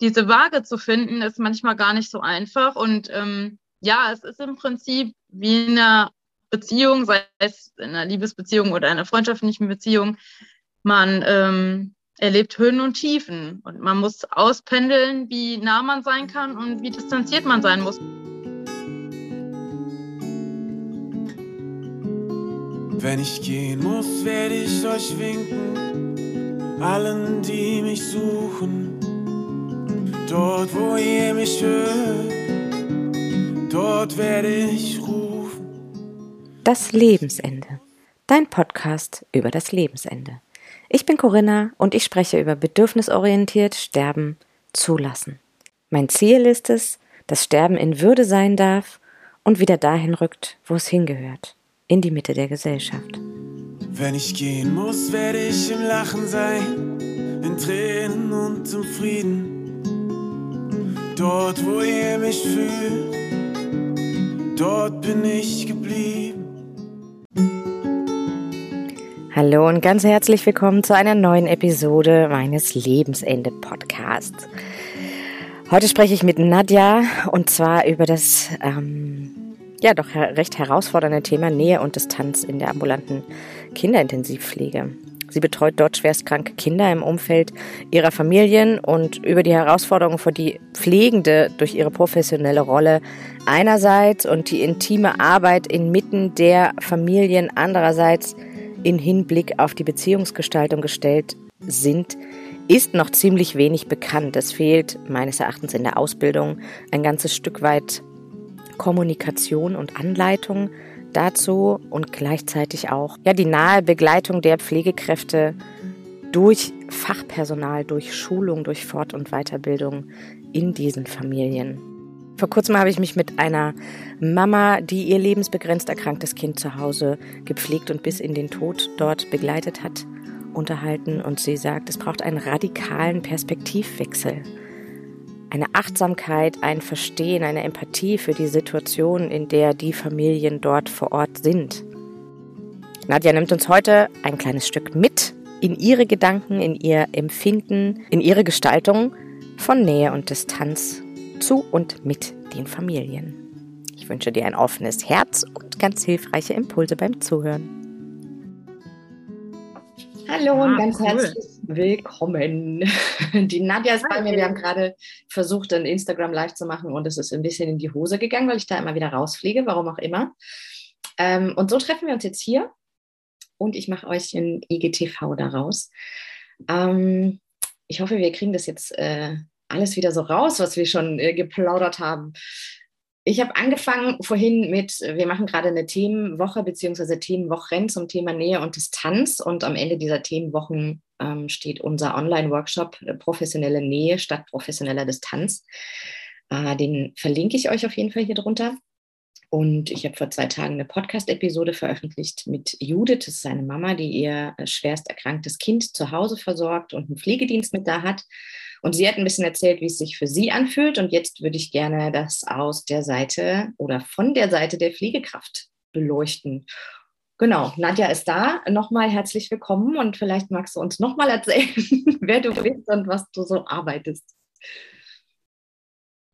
diese 0.00 0.28
Waage 0.28 0.62
zu 0.62 0.78
finden, 0.78 1.22
ist 1.22 1.38
manchmal 1.38 1.76
gar 1.76 1.94
nicht 1.94 2.10
so 2.10 2.20
einfach. 2.20 2.76
Und 2.76 3.08
ähm, 3.12 3.58
ja, 3.80 4.10
es 4.12 4.24
ist 4.24 4.40
im 4.40 4.56
Prinzip 4.56 5.14
wie 5.28 5.66
eine 5.66 6.10
Beziehung, 6.50 7.04
sei 7.04 7.22
es 7.38 7.72
in 7.78 7.90
einer 7.90 8.04
Liebesbeziehung 8.04 8.72
oder 8.72 8.88
einer 8.88 9.06
freundschaftlichen 9.06 9.68
Beziehung. 9.68 10.16
Man 10.82 11.24
ähm, 11.26 11.94
erlebt 12.18 12.56
Höhen 12.58 12.80
und 12.80 12.94
Tiefen 12.94 13.60
und 13.64 13.80
man 13.80 13.98
muss 13.98 14.24
auspendeln, 14.24 15.28
wie 15.30 15.56
nah 15.58 15.82
man 15.82 16.02
sein 16.02 16.26
kann 16.26 16.56
und 16.56 16.82
wie 16.82 16.90
distanziert 16.90 17.44
man 17.44 17.62
sein 17.62 17.80
muss. 17.80 17.98
Wenn 23.02 23.20
ich 23.20 23.42
gehen 23.42 23.82
muss, 23.82 24.24
werde 24.24 24.54
ich 24.54 24.86
euch 24.86 25.18
winken, 25.18 26.80
allen, 26.80 27.42
die 27.42 27.82
mich 27.82 28.02
suchen. 28.02 28.93
Dort, 30.28 30.74
wo 30.74 30.96
ihr 30.96 31.34
mich 31.34 31.62
hört, 31.62 32.32
dort 33.70 34.16
werde 34.16 34.48
ich 34.48 34.98
rufen. 35.00 36.60
Das 36.64 36.92
Lebensende. 36.92 37.80
Dein 38.26 38.46
Podcast 38.46 39.26
über 39.32 39.50
das 39.50 39.70
Lebensende. 39.70 40.40
Ich 40.88 41.04
bin 41.04 41.18
Corinna 41.18 41.72
und 41.76 41.94
ich 41.94 42.04
spreche 42.04 42.40
über 42.40 42.56
bedürfnisorientiert 42.56 43.74
Sterben 43.74 44.38
zulassen. 44.72 45.40
Mein 45.90 46.08
Ziel 46.08 46.46
ist 46.46 46.70
es, 46.70 46.98
dass 47.26 47.44
Sterben 47.44 47.76
in 47.76 48.00
Würde 48.00 48.24
sein 48.24 48.56
darf 48.56 49.00
und 49.44 49.60
wieder 49.60 49.76
dahin 49.76 50.14
rückt, 50.14 50.56
wo 50.64 50.74
es 50.74 50.88
hingehört 50.88 51.54
in 51.86 52.00
die 52.00 52.10
Mitte 52.10 52.32
der 52.32 52.48
Gesellschaft. 52.48 53.20
Wenn 53.90 54.14
ich 54.14 54.34
gehen 54.34 54.74
muss, 54.74 55.12
werde 55.12 55.46
ich 55.46 55.70
im 55.70 55.82
Lachen 55.82 56.26
sein, 56.26 56.98
in 57.44 57.58
Tränen 57.58 58.32
und 58.32 58.72
im 58.72 58.84
Frieden. 58.84 59.63
Dort, 61.16 61.64
wo 61.64 61.80
ihr 61.80 62.18
mich 62.18 62.42
fühlt, 62.42 63.14
dort 64.58 65.00
bin 65.00 65.24
ich 65.24 65.64
geblieben. 65.64 66.44
Hallo 69.32 69.68
und 69.68 69.80
ganz 69.80 70.02
herzlich 70.02 70.44
willkommen 70.44 70.82
zu 70.82 70.92
einer 70.92 71.14
neuen 71.14 71.46
Episode 71.46 72.26
meines 72.28 72.74
Lebensende 72.74 73.52
Podcasts. 73.52 74.48
Heute 75.70 75.86
spreche 75.86 76.14
ich 76.14 76.24
mit 76.24 76.40
Nadja 76.40 77.04
und 77.30 77.48
zwar 77.48 77.86
über 77.86 78.06
das 78.06 78.48
ähm, 78.60 79.54
ja 79.80 79.94
doch 79.94 80.16
recht 80.16 80.58
herausfordernde 80.58 81.22
Thema 81.22 81.48
Nähe 81.48 81.80
und 81.80 81.94
Distanz 81.94 82.42
in 82.42 82.58
der 82.58 82.70
ambulanten 82.70 83.22
Kinderintensivpflege. 83.76 84.90
Sie 85.34 85.40
betreut 85.40 85.74
dort 85.78 85.96
schwerstkranke 85.96 86.54
Kinder 86.54 86.92
im 86.92 87.02
Umfeld 87.02 87.52
ihrer 87.90 88.12
Familien 88.12 88.78
und 88.78 89.16
über 89.26 89.42
die 89.42 89.52
Herausforderungen, 89.52 90.18
vor 90.18 90.30
die 90.30 90.60
Pflegende 90.74 91.50
durch 91.58 91.74
ihre 91.74 91.90
professionelle 91.90 92.60
Rolle 92.60 93.00
einerseits 93.44 94.26
und 94.26 94.52
die 94.52 94.62
intime 94.62 95.18
Arbeit 95.18 95.66
inmitten 95.66 96.36
der 96.36 96.72
Familien 96.78 97.50
andererseits 97.56 98.36
in 98.84 98.96
Hinblick 98.96 99.58
auf 99.58 99.74
die 99.74 99.82
Beziehungsgestaltung 99.82 100.80
gestellt 100.80 101.36
sind, 101.58 102.16
ist 102.68 102.94
noch 102.94 103.10
ziemlich 103.10 103.56
wenig 103.56 103.88
bekannt. 103.88 104.36
Es 104.36 104.52
fehlt 104.52 105.00
meines 105.08 105.40
Erachtens 105.40 105.74
in 105.74 105.82
der 105.82 105.98
Ausbildung 105.98 106.60
ein 106.92 107.02
ganzes 107.02 107.34
Stück 107.34 107.60
weit 107.60 108.04
Kommunikation 108.78 109.74
und 109.74 109.98
Anleitung 109.98 110.70
dazu 111.16 111.80
und 111.90 112.12
gleichzeitig 112.12 112.90
auch 112.90 113.16
ja 113.24 113.32
die 113.32 113.46
nahe 113.46 113.82
Begleitung 113.82 114.42
der 114.42 114.58
Pflegekräfte 114.58 115.54
durch 116.32 116.72
Fachpersonal, 116.90 117.84
durch 117.84 118.14
Schulung, 118.14 118.64
durch 118.64 118.84
Fort- 118.84 119.14
und 119.14 119.30
Weiterbildung 119.30 120.08
in 120.52 120.74
diesen 120.74 121.06
Familien. 121.06 121.78
Vor 122.36 122.50
kurzem 122.50 122.76
habe 122.76 122.90
ich 122.90 122.98
mich 122.98 123.14
mit 123.14 123.38
einer 123.38 123.74
Mama, 124.18 124.80
die 124.80 125.04
ihr 125.04 125.18
lebensbegrenzt 125.18 125.88
erkranktes 125.88 126.34
Kind 126.34 126.58
zu 126.58 126.76
Hause 126.76 127.18
gepflegt 127.44 127.90
und 127.90 128.02
bis 128.02 128.18
in 128.18 128.34
den 128.34 128.50
Tod 128.50 128.90
dort 128.96 129.30
begleitet 129.30 129.84
hat, 129.84 130.04
unterhalten 130.52 131.20
und 131.20 131.38
sie 131.38 131.56
sagt, 131.56 131.88
es 131.88 131.98
braucht 131.98 132.22
einen 132.22 132.38
radikalen 132.38 133.22
Perspektivwechsel 133.22 134.42
eine 135.54 135.66
Achtsamkeit, 135.72 136.58
ein 136.62 136.80
Verstehen, 136.80 137.44
eine 137.44 137.62
Empathie 137.62 138.18
für 138.18 138.32
die 138.32 138.48
Situation, 138.48 139.30
in 139.30 139.46
der 139.46 139.72
die 139.72 139.92
Familien 139.92 140.60
dort 140.60 140.88
vor 140.88 141.12
Ort 141.12 141.44
sind. 141.44 141.84
Nadja 143.06 143.32
nimmt 143.32 143.52
uns 143.52 143.68
heute 143.68 144.08
ein 144.24 144.36
kleines 144.36 144.66
Stück 144.66 144.96
mit 144.96 145.32
in 145.60 145.76
ihre 145.76 146.06
Gedanken, 146.06 146.60
in 146.60 146.74
ihr 146.74 147.06
Empfinden, 147.12 148.04
in 148.10 148.20
ihre 148.20 148.42
Gestaltung 148.42 149.14
von 149.56 149.82
Nähe 149.82 150.12
und 150.12 150.28
Distanz 150.28 151.02
zu 151.38 151.64
und 151.70 152.04
mit 152.04 152.34
den 152.56 152.66
Familien. 152.66 153.84
Ich 153.96 154.08
wünsche 154.08 154.32
dir 154.32 154.46
ein 154.46 154.56
offenes 154.56 155.08
Herz 155.08 155.44
und 155.54 155.78
ganz 155.78 156.04
hilfreiche 156.04 156.54
Impulse 156.54 156.96
beim 156.96 157.20
Zuhören. 157.20 157.83
Hallo 160.28 160.62
und 160.62 160.74
ah, 160.74 160.78
ganz 160.78 160.98
cool. 160.98 161.06
herzlich 161.06 161.44
willkommen. 161.62 162.80
Die 163.34 163.60
Nadja 163.60 163.94
ist 163.94 164.06
bei 164.08 164.22
mir. 164.22 164.36
Wir 164.36 164.44
haben 164.44 164.54
gerade 164.54 164.96
versucht, 165.28 165.72
ein 165.72 165.84
Instagram 165.84 166.32
live 166.32 166.54
zu 166.54 166.66
machen 166.66 166.92
und 166.92 167.06
es 167.06 167.18
ist 167.18 167.32
ein 167.32 167.42
bisschen 167.42 167.68
in 167.68 167.78
die 167.78 167.90
Hose 167.90 168.18
gegangen, 168.18 168.48
weil 168.48 168.56
ich 168.56 168.66
da 168.66 168.78
immer 168.78 168.94
wieder 168.94 169.08
rausfliege, 169.08 169.66
warum 169.66 169.88
auch 169.88 169.98
immer. 169.98 170.32
Ähm, 171.18 171.54
und 171.56 171.70
so 171.70 171.78
treffen 171.78 172.06
wir 172.06 172.14
uns 172.14 172.24
jetzt 172.24 172.40
hier 172.40 172.70
und 173.58 173.76
ich 173.76 173.88
mache 173.88 174.06
euch 174.06 174.34
ein 174.34 174.62
IGTV 174.68 175.34
daraus. 175.36 175.90
Ähm, 176.68 177.40
ich 177.86 178.00
hoffe, 178.00 178.16
wir 178.16 178.32
kriegen 178.32 178.52
das 178.52 178.66
jetzt 178.66 178.96
äh, 178.98 179.36
alles 179.68 179.96
wieder 179.96 180.12
so 180.12 180.22
raus, 180.22 180.60
was 180.60 180.76
wir 180.76 180.86
schon 180.86 181.18
äh, 181.18 181.34
geplaudert 181.34 181.98
haben. 181.98 182.32
Ich 183.26 183.40
habe 183.40 183.56
angefangen 183.56 184.18
vorhin 184.22 184.70
mit, 184.70 185.00
wir 185.00 185.26
machen 185.26 185.46
gerade 185.46 185.68
eine 185.68 185.86
Themenwoche 185.86 186.62
bzw. 186.62 187.16
Themenwochen 187.16 187.88
zum 187.88 188.06
Thema 188.06 188.34
Nähe 188.34 188.60
und 188.60 188.76
Distanz 188.76 189.40
und 189.40 189.64
am 189.64 189.76
Ende 189.76 189.96
dieser 189.96 190.22
Themenwochen 190.22 191.02
ähm, 191.20 191.48
steht 191.48 191.80
unser 191.80 192.16
Online-Workshop 192.16 193.00
äh, 193.02 193.14
Professionelle 193.14 193.80
Nähe 193.80 194.18
statt 194.18 194.44
professioneller 194.50 195.06
Distanz. 195.06 195.64
Äh, 196.50 196.76
den 196.76 197.14
verlinke 197.16 197.56
ich 197.56 197.70
euch 197.70 197.86
auf 197.86 197.96
jeden 197.96 198.12
Fall 198.12 198.24
hier 198.24 198.34
drunter. 198.34 198.76
Und 199.48 199.90
ich 199.90 200.04
habe 200.04 200.16
vor 200.16 200.30
zwei 200.30 200.46
Tagen 200.46 200.74
eine 200.74 200.84
Podcast-Episode 200.84 201.72
veröffentlicht 201.72 202.46
mit 202.46 202.76
Judith, 202.80 203.20
das 203.20 203.28
ist 203.28 203.42
seine 203.42 203.62
Mama, 203.62 203.94
die 203.94 204.10
ihr 204.10 204.52
äh, 204.58 204.66
schwerst 204.66 205.08
erkranktes 205.08 205.58
Kind 205.58 205.96
zu 205.96 206.10
Hause 206.10 206.36
versorgt 206.36 206.92
und 206.92 207.06
einen 207.06 207.16
Pflegedienst 207.16 207.72
mit 207.72 207.86
da 207.86 208.02
hat. 208.02 208.24
Und 208.84 208.92
sie 208.92 209.08
hat 209.08 209.16
ein 209.16 209.24
bisschen 209.24 209.46
erzählt, 209.46 209.80
wie 209.80 209.86
es 209.86 209.96
sich 209.96 210.18
für 210.18 210.26
sie 210.26 210.52
anfühlt. 210.52 210.98
Und 210.98 211.10
jetzt 211.10 211.40
würde 211.40 211.56
ich 211.56 211.72
gerne 211.72 212.12
das 212.12 212.44
aus 212.46 212.84
der 212.84 213.02
Seite 213.02 213.72
oder 213.78 214.00
von 214.00 214.34
der 214.34 214.50
Seite 214.50 214.76
der 214.76 214.92
Pflegekraft 214.92 215.68
beleuchten. 215.92 216.66
Genau, 217.38 217.72
Nadja 217.78 218.08
ist 218.08 218.28
da. 218.28 218.60
Nochmal 218.68 219.08
herzlich 219.08 219.50
willkommen 219.50 219.96
und 219.96 220.18
vielleicht 220.18 220.50
magst 220.50 220.76
du 220.76 220.80
uns 220.80 220.98
nochmal 220.98 221.30
erzählen, 221.30 221.70
wer 222.20 222.42
du 222.42 222.52
bist 222.52 222.86
und 222.88 223.08
was 223.08 223.24
du 223.30 223.44
so 223.44 223.66
arbeitest. 223.66 224.36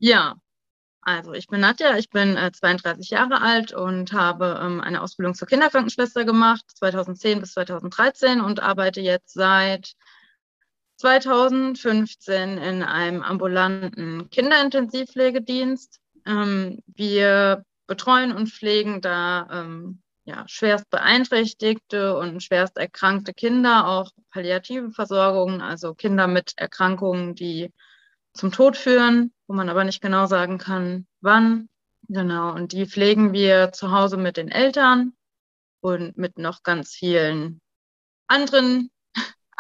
Ja, 0.00 0.34
also 1.03 1.32
ich 1.32 1.47
bin 1.47 1.61
Nadja, 1.61 1.97
ich 1.99 2.11
bin 2.11 2.37
äh, 2.37 2.50
32 2.50 3.11
Jahre 3.11 3.43
alt 3.43 3.72
und 3.72 4.12
habe 4.12 4.61
ähm, 4.61 4.81
eine 4.81 5.03
Ausbildung 5.03 5.34
zur 5.34 5.47
Kinderkrankenschwester 5.47 6.25
gemacht, 6.25 6.65
2010 6.75 7.38
bis 7.38 7.53
2013 7.53 8.41
und 8.41 8.59
arbeite 8.59 9.00
jetzt 9.00 9.34
seit 9.34 9.94
2015 11.00 12.59
in 12.59 12.83
einem 12.83 13.22
ambulanten 13.22 14.28
Kinderintensivpflegedienst. 14.28 15.99
Ähm, 16.27 16.83
wir 16.87 17.65
betreuen 17.87 18.33
und 18.33 18.49
pflegen 18.49 19.00
da 19.00 19.49
ähm, 19.50 20.03
ja, 20.25 20.44
schwerst 20.47 20.91
beeinträchtigte 20.91 22.16
und 22.19 22.43
schwerst 22.43 22.77
erkrankte 22.77 23.33
Kinder, 23.33 23.88
auch 23.88 24.11
palliative 24.31 24.91
Versorgung, 24.91 25.62
also 25.62 25.94
Kinder 25.94 26.27
mit 26.27 26.53
Erkrankungen, 26.56 27.34
die 27.34 27.72
zum 28.34 28.53
Tod 28.53 28.77
führen, 28.77 29.32
wo 29.47 29.55
man 29.55 29.70
aber 29.70 29.85
nicht 29.85 30.02
genau 30.02 30.26
sagen 30.26 30.58
kann, 30.58 31.06
wann. 31.23 31.70
Genau, 32.08 32.52
und 32.52 32.73
die 32.73 32.87
pflegen 32.87 33.32
wir 33.32 33.73
zu 33.73 33.91
Hause 33.91 34.19
mit 34.19 34.37
den 34.37 34.50
Eltern 34.50 35.14
und 35.81 36.19
mit 36.19 36.38
noch 36.38 36.62
ganz 36.62 36.93
vielen 36.93 37.61
anderen 38.26 38.91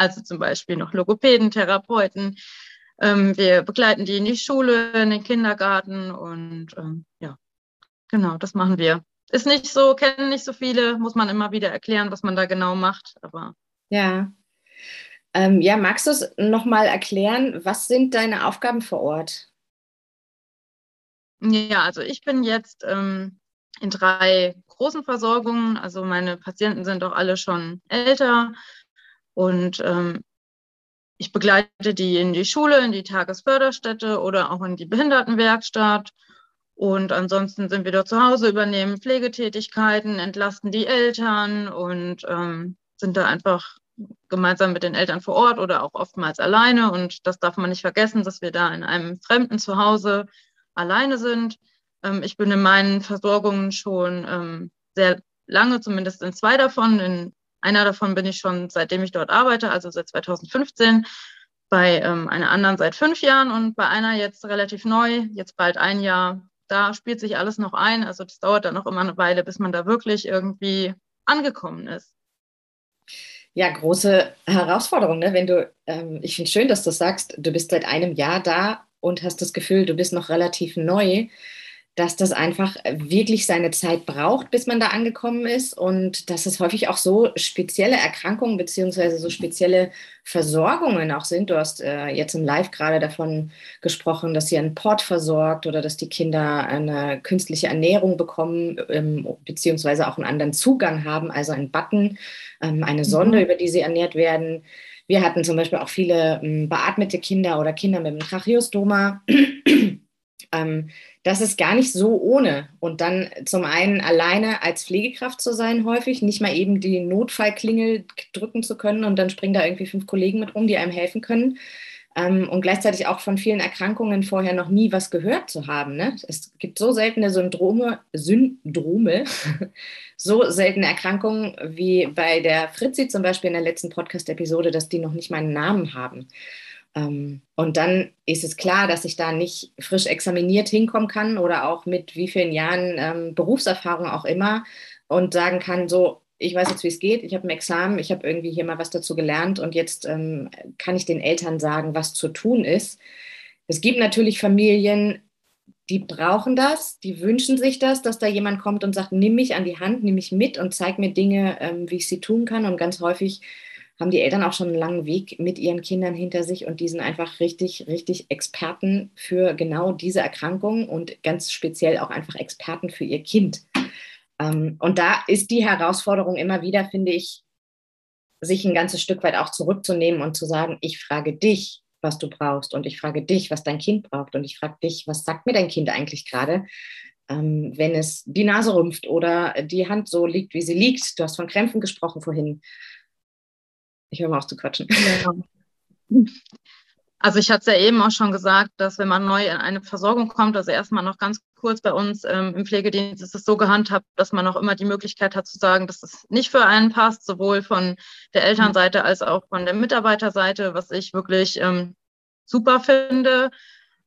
also 0.00 0.22
zum 0.22 0.38
Beispiel 0.38 0.76
noch 0.76 0.94
Logopäden, 0.94 1.50
Therapeuten. 1.50 2.36
Ähm, 3.00 3.36
wir 3.36 3.62
begleiten 3.62 4.06
die 4.06 4.16
in 4.16 4.24
die 4.24 4.36
Schule, 4.36 4.92
in 4.92 5.10
den 5.10 5.22
Kindergarten 5.22 6.10
und 6.10 6.68
ähm, 6.78 7.04
ja, 7.20 7.36
genau, 8.08 8.38
das 8.38 8.54
machen 8.54 8.78
wir. 8.78 9.04
Ist 9.30 9.46
nicht 9.46 9.66
so, 9.66 9.94
kennen 9.94 10.30
nicht 10.30 10.44
so 10.44 10.52
viele, 10.52 10.98
muss 10.98 11.14
man 11.14 11.28
immer 11.28 11.52
wieder 11.52 11.68
erklären, 11.68 12.10
was 12.10 12.22
man 12.22 12.34
da 12.34 12.46
genau 12.46 12.74
macht, 12.74 13.14
aber. 13.20 13.54
Ja. 13.90 14.32
Ähm, 15.34 15.60
ja, 15.60 15.76
magst 15.76 16.06
du 16.06 16.10
es 16.10 16.32
nochmal 16.36 16.86
erklären? 16.86 17.60
Was 17.64 17.86
sind 17.86 18.14
deine 18.14 18.46
Aufgaben 18.46 18.80
vor 18.80 19.00
Ort? 19.00 19.48
Ja, 21.42 21.82
also 21.82 22.00
ich 22.00 22.22
bin 22.22 22.42
jetzt 22.42 22.84
ähm, 22.86 23.38
in 23.80 23.90
drei 23.90 24.56
großen 24.66 25.04
Versorgungen. 25.04 25.76
Also 25.76 26.04
meine 26.04 26.36
Patienten 26.36 26.84
sind 26.84 27.04
auch 27.04 27.12
alle 27.12 27.36
schon 27.36 27.80
älter. 27.88 28.52
Und 29.40 29.82
ähm, 29.86 30.20
ich 31.16 31.32
begleite 31.32 31.94
die 31.94 32.18
in 32.18 32.34
die 32.34 32.44
Schule, 32.44 32.84
in 32.84 32.92
die 32.92 33.02
Tagesförderstätte 33.02 34.20
oder 34.20 34.50
auch 34.50 34.62
in 34.62 34.76
die 34.76 34.84
Behindertenwerkstatt. 34.84 36.10
Und 36.74 37.10
ansonsten 37.10 37.70
sind 37.70 37.86
wir 37.86 37.92
dort 37.92 38.08
zu 38.08 38.22
Hause, 38.22 38.50
übernehmen 38.50 38.98
Pflegetätigkeiten, 38.98 40.18
entlasten 40.18 40.70
die 40.70 40.86
Eltern 40.86 41.68
und 41.68 42.26
ähm, 42.28 42.76
sind 42.98 43.16
da 43.16 43.24
einfach 43.24 43.78
gemeinsam 44.28 44.74
mit 44.74 44.82
den 44.82 44.94
Eltern 44.94 45.22
vor 45.22 45.36
Ort 45.36 45.58
oder 45.58 45.84
auch 45.84 45.94
oftmals 45.94 46.38
alleine. 46.38 46.92
Und 46.92 47.26
das 47.26 47.38
darf 47.38 47.56
man 47.56 47.70
nicht 47.70 47.80
vergessen, 47.80 48.24
dass 48.24 48.42
wir 48.42 48.50
da 48.50 48.74
in 48.74 48.84
einem 48.84 49.22
fremden 49.22 49.58
Zuhause 49.58 50.26
alleine 50.74 51.16
sind. 51.16 51.56
Ähm, 52.02 52.22
ich 52.22 52.36
bin 52.36 52.50
in 52.50 52.60
meinen 52.60 53.00
Versorgungen 53.00 53.72
schon 53.72 54.26
ähm, 54.28 54.70
sehr 54.94 55.22
lange, 55.46 55.80
zumindest 55.80 56.22
in 56.22 56.34
zwei 56.34 56.58
davon. 56.58 57.00
In 57.00 57.32
einer 57.60 57.84
davon 57.84 58.14
bin 58.14 58.26
ich 58.26 58.38
schon 58.38 58.70
seitdem 58.70 59.02
ich 59.02 59.12
dort 59.12 59.30
arbeite, 59.30 59.70
also 59.70 59.90
seit 59.90 60.08
2015 60.08 61.06
bei 61.68 62.00
ähm, 62.00 62.28
einer 62.28 62.50
anderen 62.50 62.76
seit 62.76 62.94
fünf 62.94 63.20
Jahren 63.22 63.50
und 63.50 63.76
bei 63.76 63.86
einer 63.86 64.14
jetzt 64.14 64.44
relativ 64.44 64.84
neu, 64.84 65.26
jetzt 65.32 65.56
bald 65.56 65.76
ein 65.76 66.00
Jahr 66.00 66.42
da 66.70 66.94
spielt 66.94 67.20
sich 67.20 67.36
alles 67.36 67.58
noch 67.58 67.72
ein. 67.72 68.04
Also 68.04 68.24
das 68.24 68.38
dauert 68.38 68.64
dann 68.64 68.74
noch 68.74 68.86
immer 68.86 69.00
eine 69.00 69.16
Weile, 69.16 69.44
bis 69.44 69.58
man 69.58 69.72
da 69.72 69.86
wirklich 69.86 70.26
irgendwie 70.26 70.94
angekommen 71.24 71.88
ist. 71.88 72.14
Ja, 73.52 73.68
große 73.70 74.32
Herausforderung, 74.46 75.18
ne? 75.18 75.32
Wenn 75.32 75.48
du, 75.48 75.72
ähm, 75.86 76.20
ich 76.22 76.36
finde 76.36 76.50
schön, 76.50 76.68
dass 76.68 76.84
du 76.84 76.92
sagst, 76.92 77.34
du 77.36 77.50
bist 77.50 77.70
seit 77.70 77.84
einem 77.84 78.12
Jahr 78.14 78.40
da 78.40 78.86
und 79.00 79.24
hast 79.24 79.42
das 79.42 79.52
Gefühl, 79.52 79.86
du 79.86 79.94
bist 79.94 80.12
noch 80.12 80.28
relativ 80.28 80.76
neu 80.76 81.26
dass 81.96 82.16
das 82.16 82.32
einfach 82.32 82.76
wirklich 82.88 83.46
seine 83.46 83.72
Zeit 83.72 84.06
braucht, 84.06 84.50
bis 84.50 84.66
man 84.66 84.78
da 84.78 84.88
angekommen 84.88 85.44
ist 85.44 85.76
und 85.76 86.30
dass 86.30 86.46
es 86.46 86.60
häufig 86.60 86.88
auch 86.88 86.96
so 86.96 87.30
spezielle 87.34 87.96
Erkrankungen 87.96 88.56
beziehungsweise 88.56 89.18
so 89.18 89.28
spezielle 89.28 89.90
Versorgungen 90.22 91.10
auch 91.10 91.24
sind. 91.24 91.50
Du 91.50 91.56
hast 91.56 91.80
äh, 91.80 92.06
jetzt 92.06 92.34
im 92.34 92.44
Live 92.44 92.70
gerade 92.70 93.00
davon 93.00 93.50
gesprochen, 93.80 94.34
dass 94.34 94.50
ihr 94.52 94.60
einen 94.60 94.76
Port 94.76 95.02
versorgt 95.02 95.66
oder 95.66 95.82
dass 95.82 95.96
die 95.96 96.08
Kinder 96.08 96.66
eine 96.66 97.20
künstliche 97.20 97.66
Ernährung 97.66 98.16
bekommen 98.16 98.80
ähm, 98.88 99.26
beziehungsweise 99.44 100.06
auch 100.06 100.16
einen 100.16 100.26
anderen 100.26 100.52
Zugang 100.52 101.04
haben, 101.04 101.30
also 101.30 101.52
einen 101.52 101.70
Button, 101.70 102.18
ähm, 102.62 102.84
eine 102.84 103.04
Sonde, 103.04 103.38
mhm. 103.38 103.44
über 103.44 103.56
die 103.56 103.68
sie 103.68 103.80
ernährt 103.80 104.14
werden. 104.14 104.62
Wir 105.08 105.22
hatten 105.22 105.42
zum 105.42 105.56
Beispiel 105.56 105.80
auch 105.80 105.88
viele 105.88 106.40
ähm, 106.40 106.68
beatmete 106.68 107.18
Kinder 107.18 107.58
oder 107.58 107.72
Kinder 107.72 107.98
mit 107.98 108.12
einem 108.12 108.20
Tracheostoma. 108.20 109.22
Ähm, 110.52 110.90
das 111.22 111.40
ist 111.40 111.58
gar 111.58 111.74
nicht 111.74 111.92
so 111.92 112.20
ohne. 112.20 112.68
Und 112.80 113.00
dann 113.00 113.30
zum 113.44 113.64
einen 113.64 114.00
alleine 114.00 114.62
als 114.62 114.84
Pflegekraft 114.84 115.40
zu 115.40 115.52
sein, 115.52 115.84
häufig, 115.84 116.22
nicht 116.22 116.40
mal 116.40 116.54
eben 116.54 116.80
die 116.80 117.00
Notfallklingel 117.00 118.04
drücken 118.32 118.62
zu 118.62 118.76
können 118.76 119.04
und 119.04 119.18
dann 119.18 119.30
springen 119.30 119.54
da 119.54 119.64
irgendwie 119.64 119.86
fünf 119.86 120.06
Kollegen 120.06 120.40
mit 120.40 120.54
rum, 120.54 120.66
die 120.66 120.76
einem 120.76 120.92
helfen 120.92 121.20
können. 121.20 121.58
Ähm, 122.16 122.48
und 122.48 122.62
gleichzeitig 122.62 123.06
auch 123.06 123.20
von 123.20 123.38
vielen 123.38 123.60
Erkrankungen 123.60 124.24
vorher 124.24 124.52
noch 124.52 124.68
nie 124.68 124.90
was 124.90 125.10
gehört 125.10 125.48
zu 125.48 125.68
haben. 125.68 125.94
Ne? 125.94 126.16
Es 126.26 126.52
gibt 126.58 126.78
so 126.78 126.90
seltene 126.90 127.30
Syndrome, 127.30 128.00
Syndrome, 128.12 129.24
so 130.16 130.50
seltene 130.50 130.86
Erkrankungen 130.86 131.54
wie 131.68 132.08
bei 132.08 132.40
der 132.40 132.68
Fritzi 132.70 133.06
zum 133.06 133.22
Beispiel 133.22 133.48
in 133.48 133.54
der 133.54 133.62
letzten 133.62 133.90
Podcast-Episode, 133.90 134.72
dass 134.72 134.88
die 134.88 134.98
noch 134.98 135.12
nicht 135.12 135.30
mal 135.30 135.38
einen 135.38 135.52
Namen 135.52 135.94
haben. 135.94 136.26
Ähm, 136.94 137.42
und 137.56 137.76
dann 137.76 138.10
ist 138.26 138.44
es 138.44 138.56
klar, 138.56 138.88
dass 138.88 139.04
ich 139.04 139.16
da 139.16 139.32
nicht 139.32 139.72
frisch 139.78 140.06
examiniert 140.06 140.68
hinkommen 140.68 141.08
kann 141.08 141.38
oder 141.38 141.68
auch 141.68 141.86
mit 141.86 142.16
wie 142.16 142.28
vielen 142.28 142.52
Jahren 142.52 142.96
ähm, 142.98 143.34
Berufserfahrung 143.34 144.06
auch 144.06 144.24
immer 144.24 144.64
und 145.06 145.32
sagen 145.32 145.60
kann, 145.60 145.88
so, 145.88 146.22
ich 146.38 146.54
weiß 146.54 146.70
jetzt, 146.70 146.82
wie 146.82 146.88
es 146.88 146.98
geht, 146.98 147.22
ich 147.22 147.34
habe 147.34 147.46
ein 147.46 147.50
Examen, 147.50 147.98
ich 147.98 148.10
habe 148.10 148.26
irgendwie 148.26 148.50
hier 148.50 148.64
mal 148.64 148.78
was 148.78 148.90
dazu 148.90 149.14
gelernt 149.14 149.58
und 149.58 149.74
jetzt 149.74 150.06
ähm, 150.06 150.50
kann 150.78 150.96
ich 150.96 151.04
den 151.04 151.20
Eltern 151.20 151.60
sagen, 151.60 151.94
was 151.94 152.14
zu 152.14 152.28
tun 152.28 152.64
ist. 152.64 152.98
Es 153.66 153.80
gibt 153.80 153.98
natürlich 153.98 154.40
Familien, 154.40 155.22
die 155.90 155.98
brauchen 155.98 156.56
das, 156.56 157.00
die 157.00 157.20
wünschen 157.20 157.58
sich 157.58 157.78
das, 157.78 158.00
dass 158.00 158.18
da 158.18 158.26
jemand 158.26 158.60
kommt 158.60 158.84
und 158.84 158.94
sagt, 158.94 159.12
nimm 159.12 159.34
mich 159.34 159.54
an 159.54 159.64
die 159.64 159.78
Hand, 159.78 160.02
nimm 160.02 160.14
mich 160.14 160.32
mit 160.32 160.56
und 160.56 160.72
zeig 160.72 160.98
mir 160.98 161.12
Dinge, 161.12 161.58
ähm, 161.60 161.90
wie 161.90 161.96
ich 161.96 162.08
sie 162.08 162.20
tun 162.20 162.44
kann. 162.44 162.64
Und 162.64 162.76
ganz 162.76 163.00
häufig 163.00 163.42
haben 164.00 164.10
die 164.10 164.20
Eltern 164.20 164.42
auch 164.42 164.54
schon 164.54 164.68
einen 164.68 164.78
langen 164.78 165.04
Weg 165.04 165.38
mit 165.38 165.58
ihren 165.58 165.82
Kindern 165.82 166.14
hinter 166.14 166.42
sich 166.42 166.66
und 166.66 166.80
die 166.80 166.88
sind 166.88 167.00
einfach 167.00 167.38
richtig, 167.38 167.86
richtig 167.86 168.30
Experten 168.30 169.10
für 169.14 169.54
genau 169.54 169.92
diese 169.92 170.20
Erkrankung 170.20 170.88
und 170.88 171.22
ganz 171.22 171.52
speziell 171.52 171.98
auch 171.98 172.10
einfach 172.10 172.34
Experten 172.36 172.90
für 172.90 173.04
ihr 173.04 173.22
Kind. 173.22 173.62
Ähm, 174.40 174.76
und 174.80 174.98
da 174.98 175.22
ist 175.28 175.50
die 175.50 175.64
Herausforderung 175.64 176.36
immer 176.36 176.62
wieder, 176.62 176.86
finde 176.86 177.12
ich, 177.12 177.42
sich 178.40 178.64
ein 178.64 178.74
ganzes 178.74 179.02
Stück 179.02 179.22
weit 179.22 179.36
auch 179.36 179.50
zurückzunehmen 179.50 180.22
und 180.22 180.34
zu 180.34 180.46
sagen, 180.46 180.78
ich 180.80 180.98
frage 180.98 181.34
dich, 181.34 181.82
was 182.00 182.16
du 182.16 182.30
brauchst 182.30 182.72
und 182.72 182.86
ich 182.86 182.98
frage 182.98 183.22
dich, 183.22 183.50
was 183.50 183.62
dein 183.62 183.78
Kind 183.78 184.08
braucht 184.10 184.34
und 184.34 184.44
ich 184.44 184.58
frage 184.58 184.76
dich, 184.82 185.04
was 185.06 185.24
sagt 185.24 185.44
mir 185.44 185.52
dein 185.52 185.68
Kind 185.68 185.90
eigentlich 185.90 186.28
gerade, 186.28 186.64
ähm, 187.28 187.72
wenn 187.76 187.94
es 187.94 188.24
die 188.24 188.44
Nase 188.44 188.74
rümpft 188.74 189.06
oder 189.06 189.54
die 189.62 189.88
Hand 189.88 190.08
so 190.08 190.26
liegt, 190.26 190.54
wie 190.54 190.62
sie 190.62 190.74
liegt. 190.74 191.18
Du 191.18 191.22
hast 191.22 191.36
von 191.36 191.46
Krämpfen 191.46 191.80
gesprochen 191.80 192.22
vorhin. 192.22 192.62
Ich 194.10 194.20
höre 194.20 194.28
mal 194.28 194.38
auf 194.38 194.46
zu 194.46 194.56
quatschen. 194.56 194.88
Ja. 194.90 196.24
Also 197.22 197.38
ich 197.38 197.50
hatte 197.50 197.60
es 197.60 197.66
ja 197.66 197.86
eben 197.86 198.00
auch 198.00 198.10
schon 198.10 198.32
gesagt, 198.32 198.70
dass 198.78 198.98
wenn 198.98 199.06
man 199.06 199.26
neu 199.26 199.44
in 199.46 199.58
eine 199.58 199.82
Versorgung 199.82 200.28
kommt, 200.28 200.56
also 200.56 200.70
erstmal 200.70 201.04
noch 201.04 201.18
ganz 201.18 201.40
kurz 201.54 201.82
bei 201.82 201.92
uns 201.92 202.24
ähm, 202.24 202.54
im 202.56 202.64
Pflegedienst 202.64 203.22
ist 203.22 203.34
es 203.34 203.44
so 203.44 203.58
gehandhabt, 203.58 204.06
dass 204.16 204.32
man 204.32 204.46
auch 204.46 204.56
immer 204.56 204.74
die 204.74 204.86
Möglichkeit 204.86 205.36
hat 205.36 205.46
zu 205.46 205.58
sagen, 205.58 205.86
dass 205.86 206.02
es 206.02 206.24
nicht 206.30 206.50
für 206.50 206.64
einen 206.64 206.90
passt, 206.90 207.26
sowohl 207.26 207.62
von 207.62 207.96
der 208.32 208.44
Elternseite 208.44 209.04
als 209.04 209.20
auch 209.20 209.46
von 209.48 209.66
der 209.66 209.74
Mitarbeiterseite, 209.74 210.72
was 210.72 210.90
ich 210.90 211.12
wirklich 211.12 211.60
ähm, 211.60 211.94
super 212.46 212.80
finde, 212.80 213.50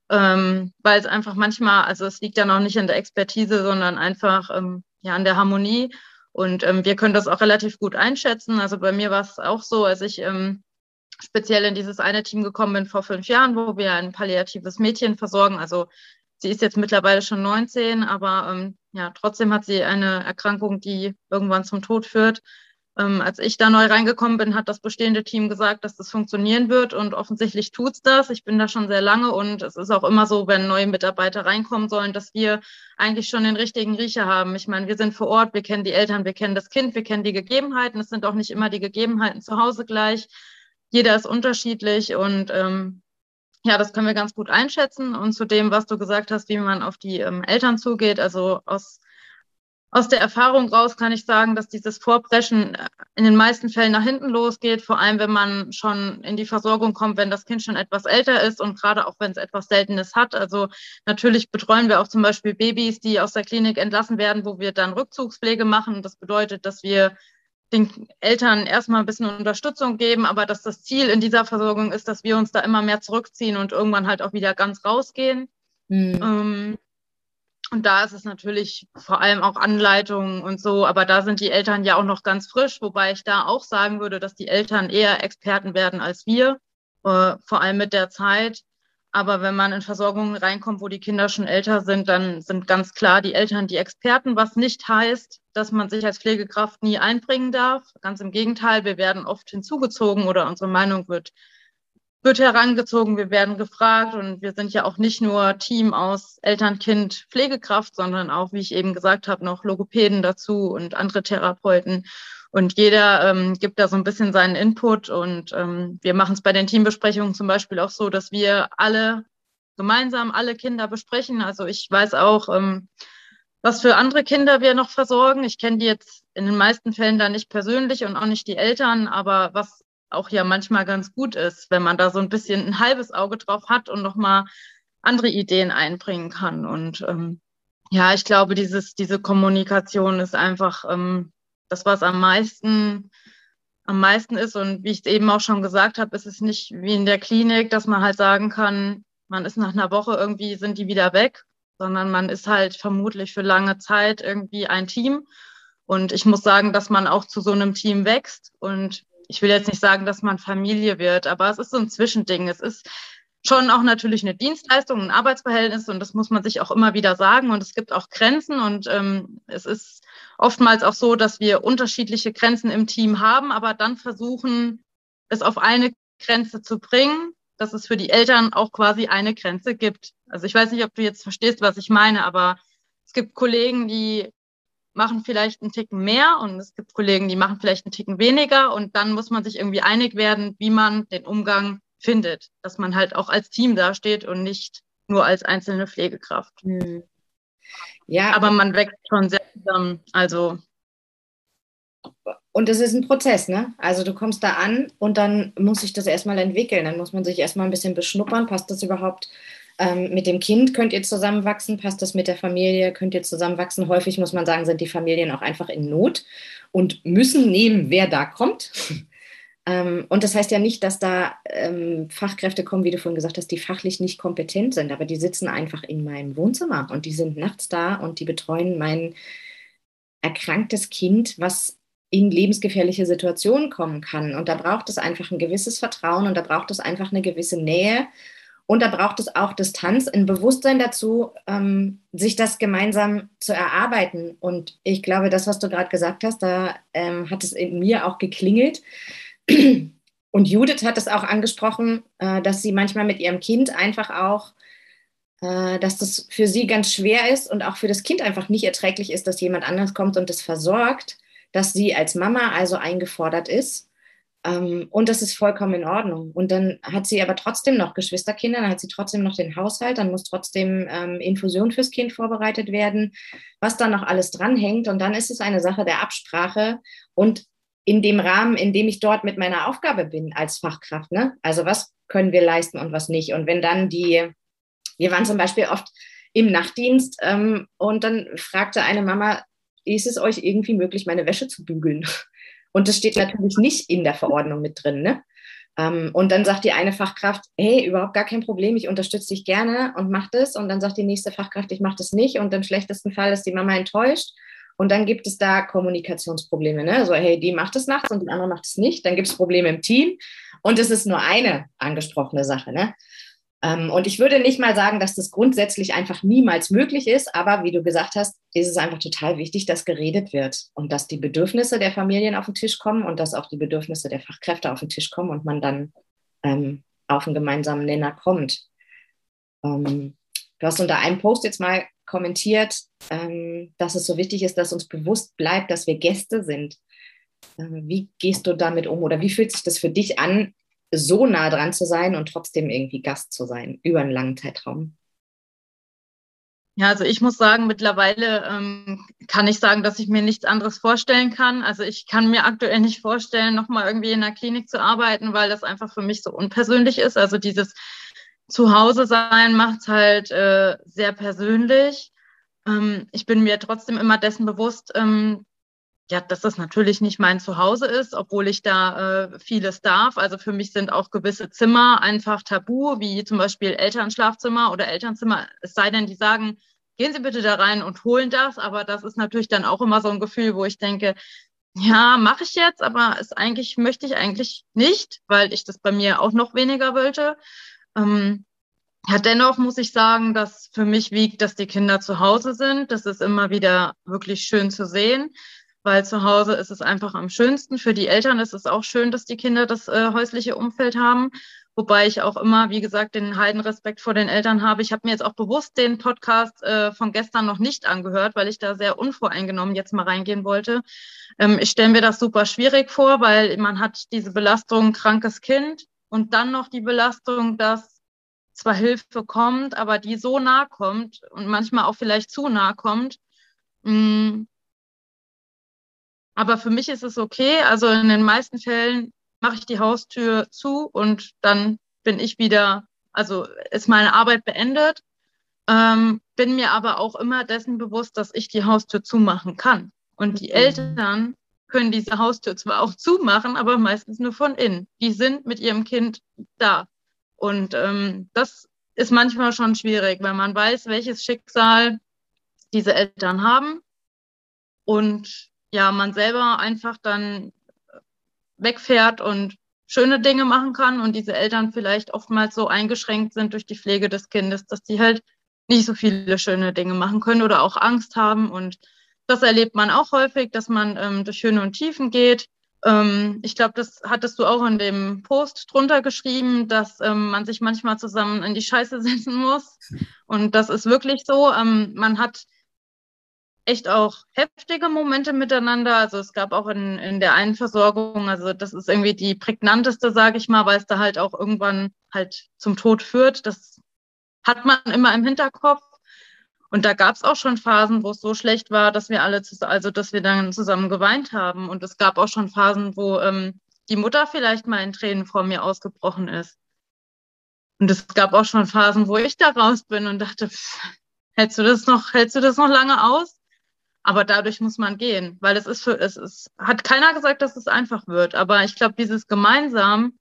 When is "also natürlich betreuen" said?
60.33-61.89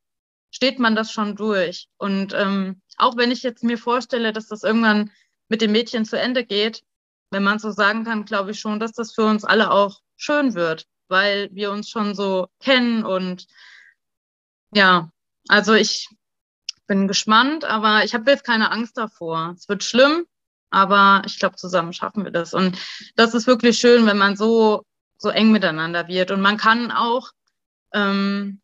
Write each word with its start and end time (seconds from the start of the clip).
steht 0.53 0.79
man 0.79 0.95
das 0.95 1.11
schon 1.11 1.35
durch. 1.35 1.89
Und 1.99 2.33
ähm, 2.33 2.81
auch 2.97 3.17
wenn 3.17 3.33
ich 3.33 3.43
jetzt 3.43 3.65
mir 3.65 3.79
vorstelle, 3.79 4.33
dass 4.33 4.47
das 4.49 4.62
irgendwann 4.62 5.11
mit 5.49 5.62
dem 5.62 5.73
Mädchen 5.73 6.05
zu 6.05 6.19
Ende 6.19 6.45
geht, 6.45 6.85
wenn 7.31 7.43
man 7.43 7.59
so 7.59 7.71
sagen 7.71 8.05
kann, 8.05 8.25
glaube 8.25 8.53
ich 8.53 8.61
schon, 8.61 8.79
dass 8.79 8.93
das 8.93 9.12
für 9.15 9.25
uns 9.25 9.45
alle 9.45 9.71
auch 9.71 10.01
schön 10.17 10.55
wird, 10.55 10.87
weil 11.09 11.49
wir 11.53 11.73
uns 11.73 11.89
schon 11.89 12.15
so 12.15 12.49
kennen 12.61 13.05
und 13.05 13.47
ja, 14.75 15.11
also 15.49 15.75
ich 15.75 16.09
bin 16.87 17.09
gespannt, 17.09 17.65
aber 17.65 18.05
ich 18.05 18.15
habe 18.15 18.31
jetzt 18.31 18.45
keine 18.45 18.71
Angst 18.71 18.97
davor. 18.97 19.55
Es 19.57 19.69
wird 19.69 19.83
schlimm, 19.83 20.27
aber 20.73 21.23
ich 21.26 21.38
glaube, 21.38 21.57
zusammen 21.57 21.93
schaffen 21.93 22.25
wir 22.25 22.33
das. 22.33 22.55
Und 22.55 22.79
das 23.14 23.35
ist 23.35 23.47
wirklich 23.47 23.79
schön, 23.79 24.07
wenn 24.07 24.18
man 24.18 24.37
so, 24.37 24.83
so 25.18 25.29
eng 25.29 25.53
miteinander 25.53 26.09
wird. 26.09 26.31
Und 26.31 26.40
man 26.40 26.57
kann 26.57 26.90
auch, 26.90 27.31
ähm, 27.92 28.61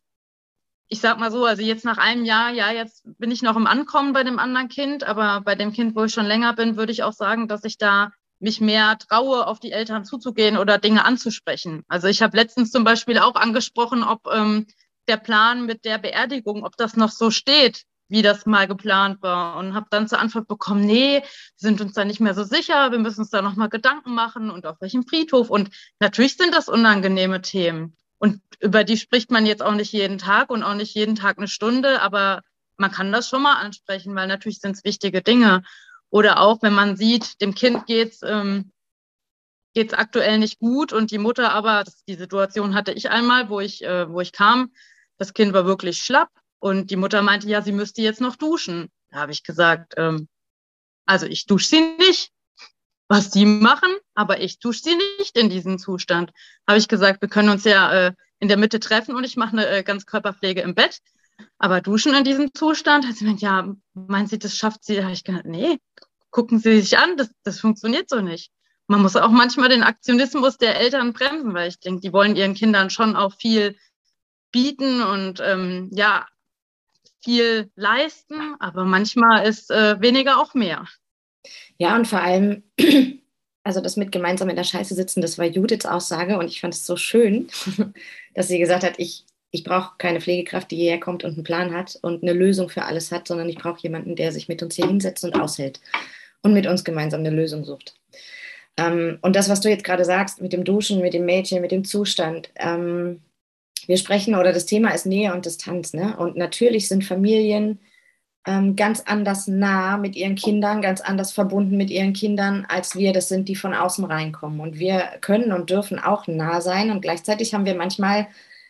ich 0.87 1.01
sag 1.01 1.19
mal 1.19 1.31
so, 1.31 1.45
also 1.45 1.61
jetzt 1.61 1.85
nach 1.85 1.99
einem 1.99 2.25
Jahr, 2.25 2.49
ja, 2.49 2.71
jetzt 2.71 3.03
bin 3.19 3.29
ich 3.29 3.43
noch 3.43 3.55
im 3.55 3.67
Ankommen 3.67 4.11
bei 4.13 4.23
dem 4.23 4.39
anderen 4.39 4.69
Kind, 4.69 5.03
aber 5.03 5.41
bei 5.41 5.53
dem 5.53 5.71
Kind, 5.71 5.95
wo 5.95 6.03
ich 6.03 6.13
schon 6.13 6.25
länger 6.25 6.53
bin, 6.53 6.77
würde 6.77 6.91
ich 6.91 7.03
auch 7.03 7.13
sagen, 7.13 7.47
dass 7.47 7.63
ich 7.63 7.77
da 7.77 8.11
mich 8.39 8.59
mehr 8.59 8.97
traue, 8.97 9.45
auf 9.45 9.59
die 9.59 9.71
Eltern 9.71 10.03
zuzugehen 10.03 10.57
oder 10.57 10.79
Dinge 10.79 11.05
anzusprechen. 11.05 11.83
Also 11.87 12.07
ich 12.07 12.23
habe 12.23 12.35
letztens 12.35 12.71
zum 12.71 12.83
Beispiel 12.83 13.19
auch 13.19 13.35
angesprochen, 13.35 14.01
ob 14.01 14.25
ähm, 14.33 14.65
der 15.07 15.17
Plan 15.17 15.65
mit 15.65 15.85
der 15.85 15.99
Beerdigung, 15.99 16.63
ob 16.63 16.75
das 16.77 16.95
noch 16.95 17.11
so 17.11 17.29
steht, 17.29 17.83
wie 18.09 18.21
das 18.21 18.45
mal 18.45 18.67
geplant 18.67 19.21
war 19.21 19.57
und 19.57 19.73
habe 19.73 19.87
dann 19.89 20.07
zur 20.07 20.19
Antwort 20.19 20.47
bekommen, 20.47 20.85
nee, 20.85 21.21
wir 21.21 21.23
sind 21.55 21.79
uns 21.79 21.93
da 21.93 22.03
nicht 22.03 22.19
mehr 22.19 22.33
so 22.33 22.43
sicher, 22.43 22.91
wir 22.91 22.99
müssen 22.99 23.21
uns 23.21 23.29
da 23.29 23.41
nochmal 23.41 23.69
Gedanken 23.69 24.13
machen 24.13 24.49
und 24.49 24.65
auf 24.65 24.81
welchem 24.81 25.05
Friedhof. 25.05 25.49
Und 25.49 25.69
natürlich 25.99 26.35
sind 26.35 26.53
das 26.53 26.67
unangenehme 26.67 27.41
Themen. 27.41 27.95
Und 28.17 28.41
über 28.59 28.83
die 28.83 28.97
spricht 28.97 29.31
man 29.31 29.45
jetzt 29.45 29.61
auch 29.61 29.75
nicht 29.75 29.93
jeden 29.93 30.17
Tag 30.17 30.49
und 30.49 30.63
auch 30.63 30.73
nicht 30.73 30.93
jeden 30.95 31.15
Tag 31.15 31.37
eine 31.37 31.47
Stunde, 31.47 32.01
aber 32.01 32.41
man 32.77 32.91
kann 32.91 33.11
das 33.11 33.29
schon 33.29 33.43
mal 33.43 33.55
ansprechen, 33.55 34.15
weil 34.15 34.27
natürlich 34.27 34.59
sind 34.59 34.75
es 34.75 34.83
wichtige 34.83 35.21
Dinge. 35.21 35.63
Oder 36.09 36.41
auch, 36.41 36.61
wenn 36.61 36.73
man 36.73 36.97
sieht, 36.97 37.39
dem 37.39 37.53
Kind 37.53 37.85
geht's 37.85 38.21
ähm, 38.23 38.71
geht's 39.73 39.93
aktuell 39.93 40.39
nicht 40.39 40.59
gut 40.59 40.93
und 40.93 41.11
die 41.11 41.19
Mutter 41.19 41.51
aber, 41.51 41.83
das, 41.83 42.03
die 42.05 42.15
Situation 42.15 42.73
hatte 42.73 42.91
ich 42.91 43.09
einmal, 43.09 43.49
wo 43.49 43.59
ich, 43.59 43.83
äh, 43.83 44.09
wo 44.09 44.19
ich 44.19 44.31
kam, 44.31 44.71
das 45.17 45.33
Kind 45.33 45.53
war 45.53 45.65
wirklich 45.65 46.01
schlapp 46.01 46.29
und 46.59 46.91
die 46.91 46.95
Mutter 46.95 47.21
meinte, 47.21 47.47
ja, 47.47 47.61
sie 47.61 47.71
müsste 47.71 48.01
jetzt 48.01 48.21
noch 48.21 48.35
duschen. 48.35 48.89
Da 49.11 49.19
habe 49.19 49.31
ich 49.31 49.43
gesagt, 49.43 49.93
ähm, 49.97 50.27
also 51.05 51.25
ich 51.25 51.45
dusche 51.45 51.67
sie 51.67 51.95
nicht, 51.97 52.31
was 53.07 53.31
die 53.31 53.45
machen, 53.45 53.89
aber 54.13 54.41
ich 54.41 54.59
dusche 54.59 54.83
sie 54.83 54.95
nicht 55.17 55.37
in 55.37 55.49
diesem 55.49 55.79
Zustand. 55.79 56.31
Habe 56.67 56.77
ich 56.77 56.87
gesagt, 56.87 57.21
wir 57.21 57.29
können 57.29 57.49
uns 57.49 57.63
ja 57.63 57.91
äh, 57.91 58.13
in 58.39 58.47
der 58.47 58.57
Mitte 58.57 58.79
treffen 58.79 59.15
und 59.15 59.23
ich 59.23 59.35
mache 59.35 59.53
eine 59.53 59.67
äh, 59.67 59.83
Ganzkörperpflege 59.83 60.61
im 60.61 60.75
Bett. 60.75 60.99
Aber 61.57 61.81
duschen 61.81 62.13
in 62.13 62.23
diesem 62.23 62.53
Zustand, 62.53 63.07
hat 63.07 63.15
sie 63.15 63.23
gemeint, 63.23 63.41
ja, 63.41 63.73
meint 63.93 64.29
sie, 64.29 64.39
das 64.39 64.55
schafft 64.55 64.83
sie? 64.83 64.95
Da 64.95 65.03
habe 65.03 65.13
ich 65.13 65.23
gesagt, 65.23 65.45
nee, 65.45 65.79
gucken 66.31 66.59
Sie 66.59 66.81
sich 66.81 66.97
an, 66.97 67.17
das, 67.17 67.29
das 67.43 67.59
funktioniert 67.59 68.09
so 68.09 68.21
nicht. 68.21 68.51
Man 68.87 69.01
muss 69.01 69.15
auch 69.15 69.29
manchmal 69.29 69.69
den 69.69 69.83
Aktionismus 69.83 70.57
der 70.57 70.79
Eltern 70.79 71.13
bremsen, 71.13 71.53
weil 71.53 71.69
ich 71.69 71.79
denke, 71.79 72.01
die 72.01 72.13
wollen 72.13 72.35
ihren 72.35 72.55
Kindern 72.55 72.89
schon 72.89 73.15
auch 73.15 73.33
viel 73.35 73.77
bieten 74.51 75.03
und 75.03 75.39
ähm, 75.43 75.89
ja, 75.93 76.25
viel 77.23 77.69
leisten, 77.75 78.55
aber 78.59 78.85
manchmal 78.85 79.47
ist 79.47 79.71
äh, 79.71 79.99
weniger 80.01 80.39
auch 80.39 80.53
mehr. 80.53 80.85
Ja, 81.77 81.95
und 81.95 82.07
vor 82.07 82.21
allem, 82.21 82.63
also 83.63 83.81
das 83.81 83.97
mit 83.97 84.11
gemeinsam 84.11 84.49
in 84.49 84.55
der 84.55 84.63
Scheiße 84.63 84.95
sitzen, 84.95 85.21
das 85.21 85.37
war 85.37 85.45
Judiths 85.45 85.85
Aussage 85.85 86.37
und 86.37 86.47
ich 86.47 86.61
fand 86.61 86.73
es 86.73 86.85
so 86.85 86.97
schön, 86.97 87.47
dass 88.33 88.47
sie 88.47 88.59
gesagt 88.59 88.83
hat, 88.83 88.95
ich, 88.97 89.25
ich 89.51 89.63
brauche 89.63 89.95
keine 89.97 90.21
Pflegekraft, 90.21 90.71
die 90.71 90.77
hierher 90.77 90.99
kommt 90.99 91.23
und 91.23 91.33
einen 91.33 91.43
Plan 91.43 91.73
hat 91.73 91.97
und 92.01 92.23
eine 92.23 92.33
Lösung 92.33 92.69
für 92.69 92.83
alles 92.83 93.11
hat, 93.11 93.27
sondern 93.27 93.49
ich 93.49 93.57
brauche 93.57 93.81
jemanden, 93.81 94.15
der 94.15 94.31
sich 94.31 94.47
mit 94.47 94.61
uns 94.61 94.75
hier 94.75 94.87
hinsetzt 94.87 95.23
und 95.23 95.39
aushält 95.39 95.79
und 96.41 96.53
mit 96.53 96.67
uns 96.67 96.83
gemeinsam 96.83 97.21
eine 97.21 97.31
Lösung 97.31 97.65
sucht. 97.65 97.95
Ähm, 98.77 99.19
und 99.21 99.35
das, 99.35 99.49
was 99.49 99.61
du 99.61 99.69
jetzt 99.69 99.83
gerade 99.83 100.05
sagst, 100.05 100.41
mit 100.41 100.53
dem 100.53 100.63
Duschen, 100.63 101.01
mit 101.01 101.13
dem 101.13 101.25
Mädchen, 101.25 101.61
mit 101.61 101.71
dem 101.71 101.83
Zustand, 101.83 102.49
ähm, 102.55 103.21
wir 103.89 103.97
sprechen 103.97 104.35
oder 104.35 104.53
das 104.53 104.67
Thema 104.67 104.91
ist 104.91 105.07
Nähe 105.07 105.33
und 105.33 105.47
Distanz. 105.47 105.93
Ne? 105.93 106.15
Und 106.15 106.37
natürlich 106.37 106.87
sind 106.87 107.03
Familien 107.03 107.79
ähm, 108.45 108.75
ganz 108.75 109.01
anders 109.01 109.47
nah 109.47 109.97
mit 109.97 110.15
ihren 110.15 110.35
Kindern, 110.35 110.83
ganz 110.83 111.01
anders 111.01 111.31
verbunden 111.31 111.75
mit 111.75 111.89
ihren 111.89 112.13
Kindern, 112.13 112.67
als 112.69 112.95
wir 112.95 113.13
das 113.13 113.29
sind, 113.29 113.49
die 113.49 113.55
von 113.55 113.73
außen 113.73 114.05
reinkommen. 114.05 114.59
Und 114.59 114.77
wir 114.77 115.17
können 115.21 115.51
und 115.51 115.71
dürfen 115.71 115.97
auch 115.97 116.27
nah 116.27 116.61
sein. 116.61 116.91
Und 116.91 117.01
gleichzeitig 117.01 117.55
haben 117.55 117.65
wir 117.65 117.73
manchmal 117.73 118.27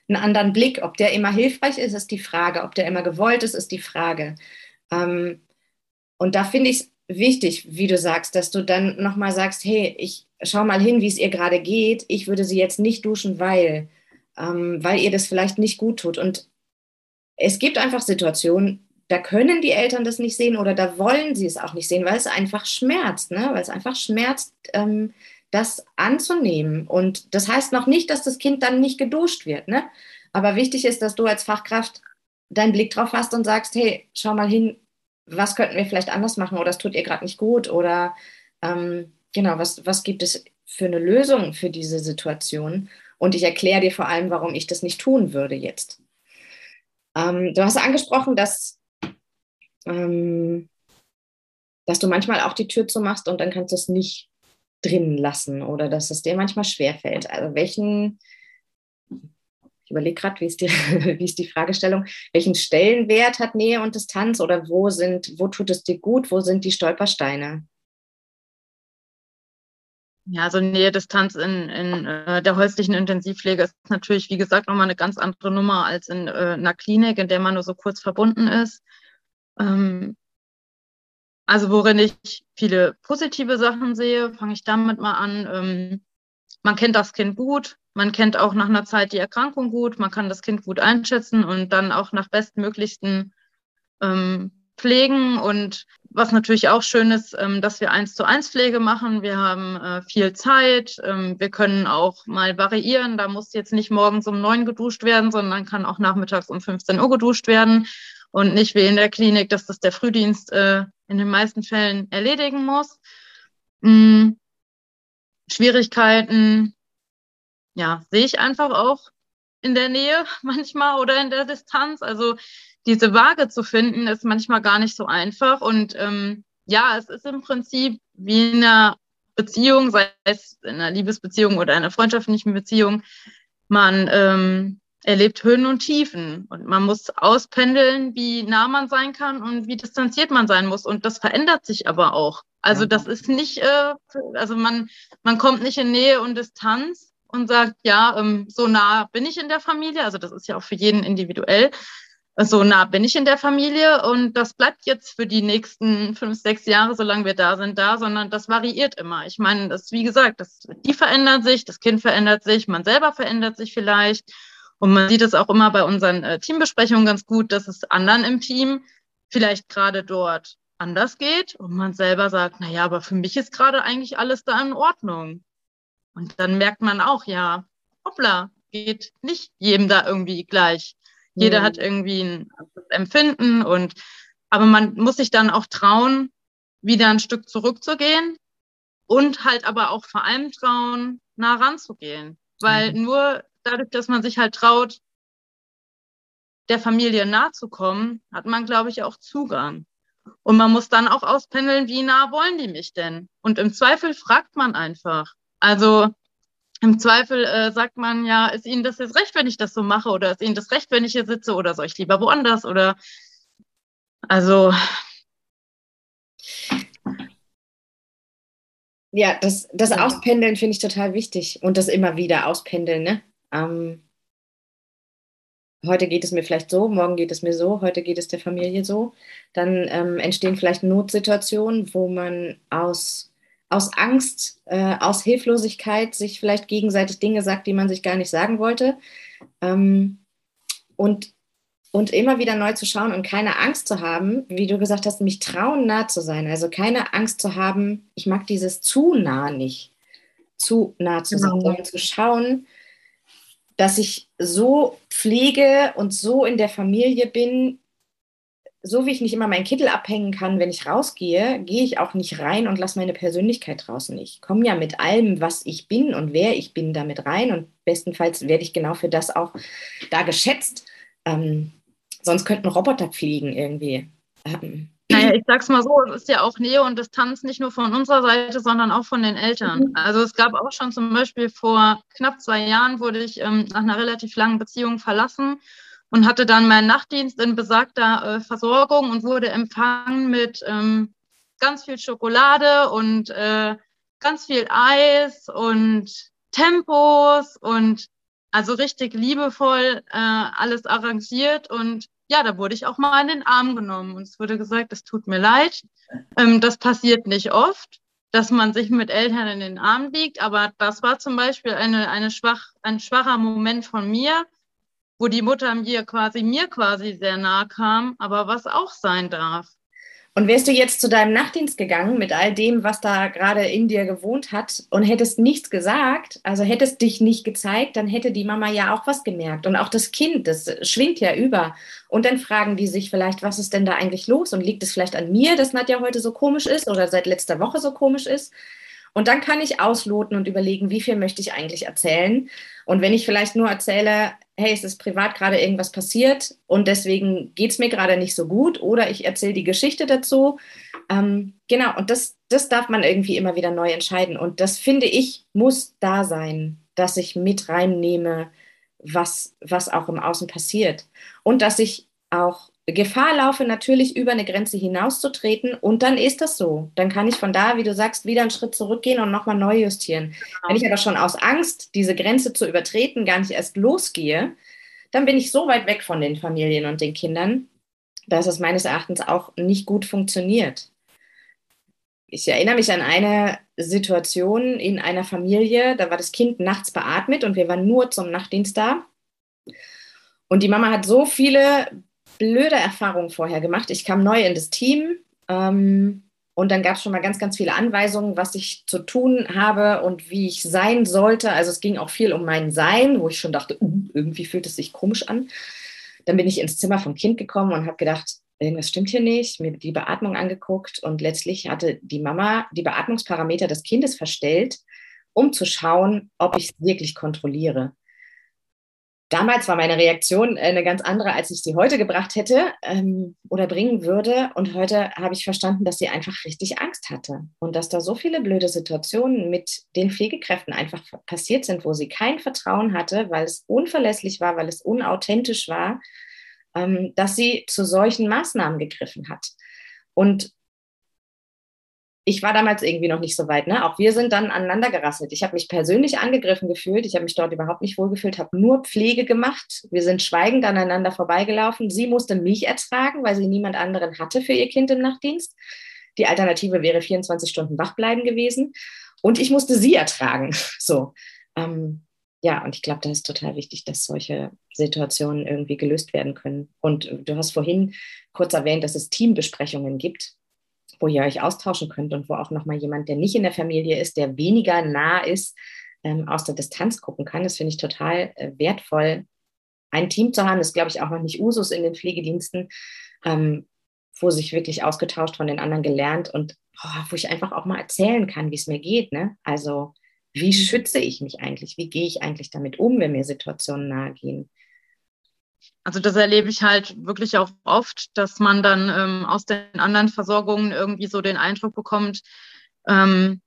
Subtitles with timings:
[0.07, 0.79] einen anderen Blick.
[0.83, 2.63] Ob der immer hilfreich ist, ist die Frage.
[2.63, 4.35] Ob der immer gewollt ist, ist die Frage.
[4.89, 5.41] Ähm,
[6.17, 9.97] und da finde ich es wichtig, wie du sagst, dass du dann nochmal sagst, hey,
[9.99, 12.05] ich schau mal hin, wie es ihr gerade geht.
[12.07, 13.89] Ich würde sie jetzt nicht duschen, weil
[14.37, 16.17] ähm, weil ihr das vielleicht nicht gut tut.
[16.17, 16.47] Und
[17.35, 21.47] es gibt einfach Situationen, da können die Eltern das nicht sehen oder da wollen sie
[21.47, 23.49] es auch nicht sehen, weil es einfach schmerzt, ne?
[23.53, 25.13] weil es einfach schmerzt, ähm,
[25.51, 26.87] das anzunehmen.
[26.87, 29.67] Und das heißt noch nicht, dass das Kind dann nicht geduscht wird.
[29.67, 29.83] Ne?
[30.31, 32.01] Aber wichtig ist, dass du als Fachkraft
[32.49, 34.77] deinen Blick drauf hast und sagst, hey, schau mal hin,
[35.25, 38.15] was könnten wir vielleicht anders machen oder es tut ihr gerade nicht gut oder
[38.61, 42.89] ähm, genau, was, was gibt es für eine Lösung für diese Situation?
[43.19, 46.01] Und ich erkläre dir vor allem, warum ich das nicht tun würde jetzt.
[47.15, 48.79] Ähm, du hast angesprochen, dass,
[49.85, 50.69] ähm,
[51.85, 54.29] dass du manchmal auch die Tür zumachst und dann kannst du es nicht
[54.81, 57.29] drin lassen oder dass es dir manchmal schwerfällt.
[57.29, 58.19] Also welchen,
[59.09, 60.69] ich überlege gerade, wie, ist die,
[61.19, 65.69] wie ist die Fragestellung, welchen Stellenwert hat Nähe und Distanz oder wo sind, wo tut
[65.69, 67.67] es dir gut, wo sind die Stolpersteine?
[70.31, 74.83] Ja, also Nähe, Distanz in, in äh, der häuslichen Intensivpflege ist natürlich, wie gesagt, nochmal
[74.83, 77.99] eine ganz andere Nummer als in äh, einer Klinik, in der man nur so kurz
[77.99, 78.83] verbunden ist.
[79.59, 80.15] Ähm,
[81.47, 85.49] also worin ich viele positive Sachen sehe, fange ich damit mal an.
[85.51, 86.05] Ähm,
[86.61, 90.11] man kennt das Kind gut, man kennt auch nach einer Zeit die Erkrankung gut, man
[90.11, 93.33] kann das Kind gut einschätzen und dann auch nach bestmöglichsten
[93.99, 98.79] ähm, pflegen und was natürlich auch schön ist, ähm, dass wir eins zu eins Pflege
[98.79, 99.21] machen.
[99.21, 100.97] Wir haben äh, viel Zeit.
[101.03, 103.17] Ähm, wir können auch mal variieren.
[103.17, 106.99] Da muss jetzt nicht morgens um neun geduscht werden, sondern kann auch nachmittags um 15
[106.99, 107.87] Uhr geduscht werden
[108.31, 112.11] und nicht wie in der Klinik, dass das der Frühdienst äh, in den meisten Fällen
[112.11, 112.99] erledigen muss.
[113.83, 114.39] Hm.
[115.51, 116.75] Schwierigkeiten,
[117.75, 119.09] ja, sehe ich einfach auch
[119.61, 122.01] in der Nähe manchmal oder in der Distanz.
[122.01, 122.35] Also
[122.85, 125.61] diese Waage zu finden, ist manchmal gar nicht so einfach.
[125.61, 128.97] Und ähm, ja, es ist im Prinzip wie in einer
[129.35, 133.03] Beziehung, sei es in einer Liebesbeziehung oder einer freundschaftlichen Beziehung,
[133.67, 139.41] man ähm, erlebt Höhen und Tiefen und man muss auspendeln, wie nah man sein kann
[139.41, 140.85] und wie distanziert man sein muss.
[140.85, 142.43] Und das verändert sich aber auch.
[142.61, 143.93] Also das ist nicht, äh,
[144.33, 144.89] also man,
[145.23, 149.37] man kommt nicht in Nähe und Distanz und sagt, ja, ähm, so nah bin ich
[149.37, 150.03] in der Familie.
[150.03, 151.71] Also das ist ja auch für jeden individuell,
[152.45, 156.39] so nah bin ich in der Familie und das bleibt jetzt für die nächsten fünf,
[156.41, 159.25] sechs Jahre, solange wir da sind, da, sondern das variiert immer.
[159.25, 163.13] Ich meine, das, wie gesagt, das, die verändern sich, das Kind verändert sich, man selber
[163.13, 164.31] verändert sich vielleicht.
[164.77, 168.23] Und man sieht es auch immer bei unseren äh, Teambesprechungen ganz gut, dass es anderen
[168.23, 168.85] im Team
[169.27, 173.51] vielleicht gerade dort anders geht und man selber sagt, na ja, aber für mich ist
[173.51, 175.43] gerade eigentlich alles da in Ordnung.
[176.15, 177.65] Und dann merkt man auch, ja,
[178.05, 180.95] hoppla, geht nicht jedem da irgendwie gleich.
[181.39, 181.63] Jeder mhm.
[181.63, 182.51] hat irgendwie ein
[182.89, 183.93] Empfinden und
[184.49, 186.31] aber man muss sich dann auch trauen,
[186.81, 188.37] wieder ein Stück zurückzugehen
[189.05, 192.37] und halt aber auch vor allem trauen, nah ranzugehen.
[192.59, 193.03] Weil mhm.
[193.03, 194.99] nur dadurch, dass man sich halt traut,
[196.69, 199.85] der Familie nahe zu kommen, hat man, glaube ich, auch Zugang.
[200.43, 203.27] Und man muss dann auch auspendeln, wie nah wollen die mich denn?
[203.41, 205.33] Und im Zweifel fragt man einfach.
[205.59, 206.09] Also
[206.81, 209.83] im Zweifel äh, sagt man ja, ist Ihnen das jetzt recht, wenn ich das so
[209.83, 210.09] mache?
[210.09, 211.53] Oder ist Ihnen das recht, wenn ich hier sitze?
[211.53, 212.65] Oder soll ich lieber woanders?
[212.65, 212.95] Oder
[214.27, 214.71] also.
[219.11, 223.03] Ja, das, das Auspendeln finde ich total wichtig und das immer wieder auspendeln.
[223.03, 223.21] Ne?
[223.51, 224.03] Ähm,
[225.85, 228.39] heute geht es mir vielleicht so, morgen geht es mir so, heute geht es der
[228.39, 229.13] Familie so.
[229.53, 233.33] Dann ähm, entstehen vielleicht Notsituationen, wo man aus
[233.69, 238.29] aus Angst, äh, aus Hilflosigkeit sich vielleicht gegenseitig Dinge sagt, die man sich gar nicht
[238.29, 238.97] sagen wollte.
[239.61, 240.17] Ähm,
[240.95, 241.33] und,
[241.91, 245.21] und immer wieder neu zu schauen und keine Angst zu haben, wie du gesagt hast,
[245.21, 246.47] mich trauen, nah zu sein.
[246.47, 249.91] Also keine Angst zu haben, ich mag dieses zu nah nicht,
[250.57, 251.61] zu nah zu sein, genau.
[251.61, 252.67] sondern zu schauen,
[253.77, 257.79] dass ich so pflege und so in der Familie bin,
[258.81, 262.13] so wie ich nicht immer meinen Kittel abhängen kann, wenn ich rausgehe, gehe ich auch
[262.13, 264.17] nicht rein und lasse meine Persönlichkeit draußen.
[264.17, 267.67] Ich komme ja mit allem, was ich bin und wer ich bin, damit rein und
[267.83, 269.53] bestenfalls werde ich genau für das auch
[270.11, 270.85] da geschätzt.
[271.25, 271.71] Ähm,
[272.21, 274.09] sonst könnten Roboter fliegen irgendwie.
[274.45, 274.89] Ähm.
[275.11, 277.93] Naja, ich sag's mal so, es ist ja auch Nähe und Distanz nicht nur von
[277.93, 279.79] unserer Seite, sondern auch von den Eltern.
[279.79, 279.91] Mhm.
[279.95, 283.81] Also es gab auch schon zum Beispiel vor knapp zwei Jahren wurde ich ähm, nach
[283.81, 285.59] einer relativ langen Beziehung verlassen
[286.11, 291.13] und hatte dann meinen Nachtdienst in besagter äh, Versorgung und wurde empfangen mit ähm,
[291.59, 293.75] ganz viel Schokolade und äh,
[294.19, 296.11] ganz viel Eis und
[296.51, 298.07] Tempos und
[298.51, 301.69] also richtig liebevoll äh, alles arrangiert.
[301.69, 304.15] Und ja, da wurde ich auch mal in den Arm genommen.
[304.15, 305.83] Und es wurde gesagt, es tut mir leid,
[306.37, 307.99] ähm, das passiert nicht oft,
[308.31, 312.09] dass man sich mit Eltern in den Arm liegt, aber das war zum Beispiel eine,
[312.09, 314.45] eine schwach, ein schwacher Moment von mir,
[315.19, 319.67] wo die Mutter mir quasi, mir quasi sehr nahe kam, aber was auch sein darf.
[320.35, 323.89] Und wärst du jetzt zu deinem Nachtdienst gegangen mit all dem, was da gerade in
[323.89, 328.45] dir gewohnt hat und hättest nichts gesagt, also hättest dich nicht gezeigt, dann hätte die
[328.45, 329.67] Mama ja auch was gemerkt.
[329.67, 331.75] Und auch das Kind, das schwingt ja über.
[332.07, 334.53] Und dann fragen die sich vielleicht, was ist denn da eigentlich los?
[334.53, 337.59] Und liegt es vielleicht an mir, dass Nadja heute so komisch ist oder seit letzter
[337.59, 338.53] Woche so komisch ist?
[339.13, 342.49] Und dann kann ich ausloten und überlegen, wie viel möchte ich eigentlich erzählen.
[342.85, 347.53] Und wenn ich vielleicht nur erzähle, hey, es ist privat gerade irgendwas passiert und deswegen
[347.55, 350.59] geht es mir gerade nicht so gut oder ich erzähle die Geschichte dazu.
[351.09, 354.37] Ähm, genau, und das, das darf man irgendwie immer wieder neu entscheiden.
[354.37, 358.51] Und das finde ich, muss da sein, dass ich mit reinnehme,
[358.99, 361.05] was, was auch im Außen passiert.
[361.43, 366.57] Und dass ich auch Gefahr laufe, natürlich über eine Grenze hinauszutreten und dann ist das
[366.57, 366.91] so.
[366.95, 369.77] Dann kann ich von da, wie du sagst, wieder einen Schritt zurückgehen und nochmal neu
[369.77, 370.31] justieren.
[370.31, 370.67] Genau.
[370.67, 374.55] Wenn ich aber schon aus Angst, diese Grenze zu übertreten, gar nicht erst losgehe,
[375.11, 377.67] dann bin ich so weit weg von den Familien und den Kindern,
[378.27, 380.91] dass es meines Erachtens auch nicht gut funktioniert.
[382.27, 387.43] Ich erinnere mich an eine Situation in einer Familie, da war das Kind nachts beatmet
[387.43, 389.05] und wir waren nur zum Nachtdienst da.
[390.47, 391.87] Und die Mama hat so viele
[392.39, 393.91] blöde Erfahrung vorher gemacht.
[393.91, 396.23] Ich kam neu in das Team ähm,
[396.55, 400.03] und dann gab es schon mal ganz, ganz viele Anweisungen, was ich zu tun habe
[400.03, 401.51] und wie ich sein sollte.
[401.51, 404.65] Also es ging auch viel um mein Sein, wo ich schon dachte, uh, irgendwie fühlt
[404.65, 405.49] es sich komisch an.
[406.25, 409.59] Dann bin ich ins Zimmer vom Kind gekommen und habe gedacht, irgendwas stimmt hier nicht,
[409.59, 414.79] mir die Beatmung angeguckt und letztlich hatte die Mama die Beatmungsparameter des Kindes verstellt,
[415.33, 417.93] um zu schauen, ob ich es wirklich kontrolliere.
[419.29, 423.35] Damals war meine Reaktion äh, eine ganz andere, als ich sie heute gebracht hätte ähm,
[423.47, 424.49] oder bringen würde.
[424.55, 428.15] Und heute habe ich verstanden, dass sie einfach richtig Angst hatte und dass da so
[428.15, 433.45] viele blöde Situationen mit den Pflegekräften einfach passiert sind, wo sie kein Vertrauen hatte, weil
[433.45, 436.01] es unverlässlich war, weil es unauthentisch war,
[436.75, 439.45] ähm, dass sie zu solchen Maßnahmen gegriffen hat.
[440.15, 440.51] Und
[442.29, 443.65] ich war damals irgendwie noch nicht so weit.
[443.65, 443.83] Ne?
[443.83, 445.33] Auch wir sind dann aneinander gerasselt.
[445.33, 447.07] Ich habe mich persönlich angegriffen gefühlt.
[447.07, 449.87] Ich habe mich dort überhaupt nicht wohlgefühlt, habe nur Pflege gemacht.
[449.89, 451.89] Wir sind schweigend aneinander vorbeigelaufen.
[451.89, 455.55] Sie musste mich ertragen, weil sie niemand anderen hatte für ihr Kind im Nachtdienst.
[456.19, 458.73] Die Alternative wäre 24 Stunden wach bleiben gewesen.
[459.23, 460.55] Und ich musste sie ertragen.
[460.79, 461.13] So.
[461.55, 462.05] Ähm,
[462.41, 466.69] ja, und ich glaube, das ist total wichtig, dass solche Situationen irgendwie gelöst werden können.
[466.79, 467.95] Und du hast vorhin
[468.33, 470.35] kurz erwähnt, dass es Teambesprechungen gibt
[470.99, 473.99] wo ihr euch austauschen könnt und wo auch nochmal jemand, der nicht in der Familie
[473.99, 475.57] ist, der weniger nah ist,
[476.03, 477.43] ähm, aus der Distanz gucken kann.
[477.43, 479.25] Das finde ich total äh, wertvoll.
[479.91, 482.69] Ein Team zu haben, ist, glaube ich, auch noch nicht Usus in den Pflegediensten,
[483.25, 483.67] ähm,
[484.19, 487.79] wo sich wirklich ausgetauscht von den anderen gelernt und oh, wo ich einfach auch mal
[487.79, 489.11] erzählen kann, wie es mir geht.
[489.11, 489.35] Ne?
[489.43, 489.93] Also,
[490.33, 490.53] wie mhm.
[490.53, 491.77] schütze ich mich eigentlich?
[491.77, 494.49] Wie gehe ich eigentlich damit um, wenn mir Situationen nahe gehen?
[495.89, 500.07] Also das erlebe ich halt wirklich auch oft, dass man dann ähm, aus den anderen
[500.07, 502.21] Versorgungen irgendwie so den Eindruck bekommt,
[502.87, 503.41] ähm,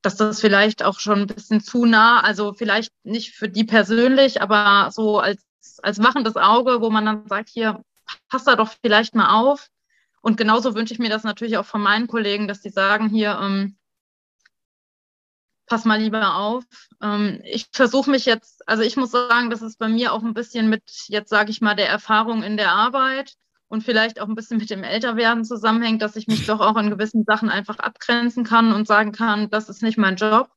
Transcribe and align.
dass 0.00 0.16
das 0.16 0.40
vielleicht 0.40 0.82
auch 0.82 0.98
schon 0.98 1.20
ein 1.20 1.26
bisschen 1.26 1.60
zu 1.60 1.84
nah, 1.84 2.20
also 2.22 2.54
vielleicht 2.54 2.90
nicht 3.02 3.34
für 3.34 3.50
die 3.50 3.64
persönlich, 3.64 4.40
aber 4.40 4.90
so 4.92 5.18
als, 5.18 5.44
als 5.82 6.02
wachendes 6.02 6.36
Auge, 6.36 6.80
wo 6.80 6.88
man 6.88 7.04
dann 7.04 7.28
sagt, 7.28 7.50
hier, 7.50 7.84
passt 8.30 8.46
da 8.46 8.56
doch 8.56 8.72
vielleicht 8.80 9.14
mal 9.14 9.38
auf. 9.38 9.68
Und 10.22 10.38
genauso 10.38 10.74
wünsche 10.74 10.94
ich 10.94 10.98
mir 10.98 11.10
das 11.10 11.22
natürlich 11.22 11.58
auch 11.58 11.66
von 11.66 11.82
meinen 11.82 12.06
Kollegen, 12.06 12.48
dass 12.48 12.62
die 12.62 12.70
sagen, 12.70 13.10
hier, 13.10 13.38
ähm, 13.42 13.76
pass 15.66 15.84
mal 15.84 16.00
lieber 16.00 16.36
auf. 16.36 16.64
Ähm, 17.02 17.40
ich 17.44 17.66
versuche 17.72 18.10
mich 18.10 18.24
jetzt, 18.24 18.66
also 18.68 18.82
ich 18.82 18.96
muss 18.96 19.10
sagen, 19.10 19.50
dass 19.50 19.62
es 19.62 19.76
bei 19.76 19.88
mir 19.88 20.12
auch 20.12 20.22
ein 20.22 20.34
bisschen 20.34 20.68
mit, 20.68 20.82
jetzt 21.08 21.30
sage 21.30 21.50
ich 21.50 21.60
mal, 21.60 21.74
der 21.74 21.88
Erfahrung 21.88 22.42
in 22.42 22.56
der 22.56 22.72
Arbeit 22.72 23.34
und 23.68 23.82
vielleicht 23.82 24.20
auch 24.20 24.28
ein 24.28 24.34
bisschen 24.34 24.58
mit 24.58 24.70
dem 24.70 24.84
Älterwerden 24.84 25.44
zusammenhängt, 25.44 26.02
dass 26.02 26.16
ich 26.16 26.28
mich 26.28 26.46
doch 26.46 26.60
auch 26.60 26.76
in 26.76 26.90
gewissen 26.90 27.24
Sachen 27.24 27.50
einfach 27.50 27.78
abgrenzen 27.78 28.44
kann 28.44 28.72
und 28.72 28.86
sagen 28.86 29.12
kann, 29.12 29.50
das 29.50 29.68
ist 29.68 29.82
nicht 29.82 29.98
mein 29.98 30.16
Job. 30.16 30.50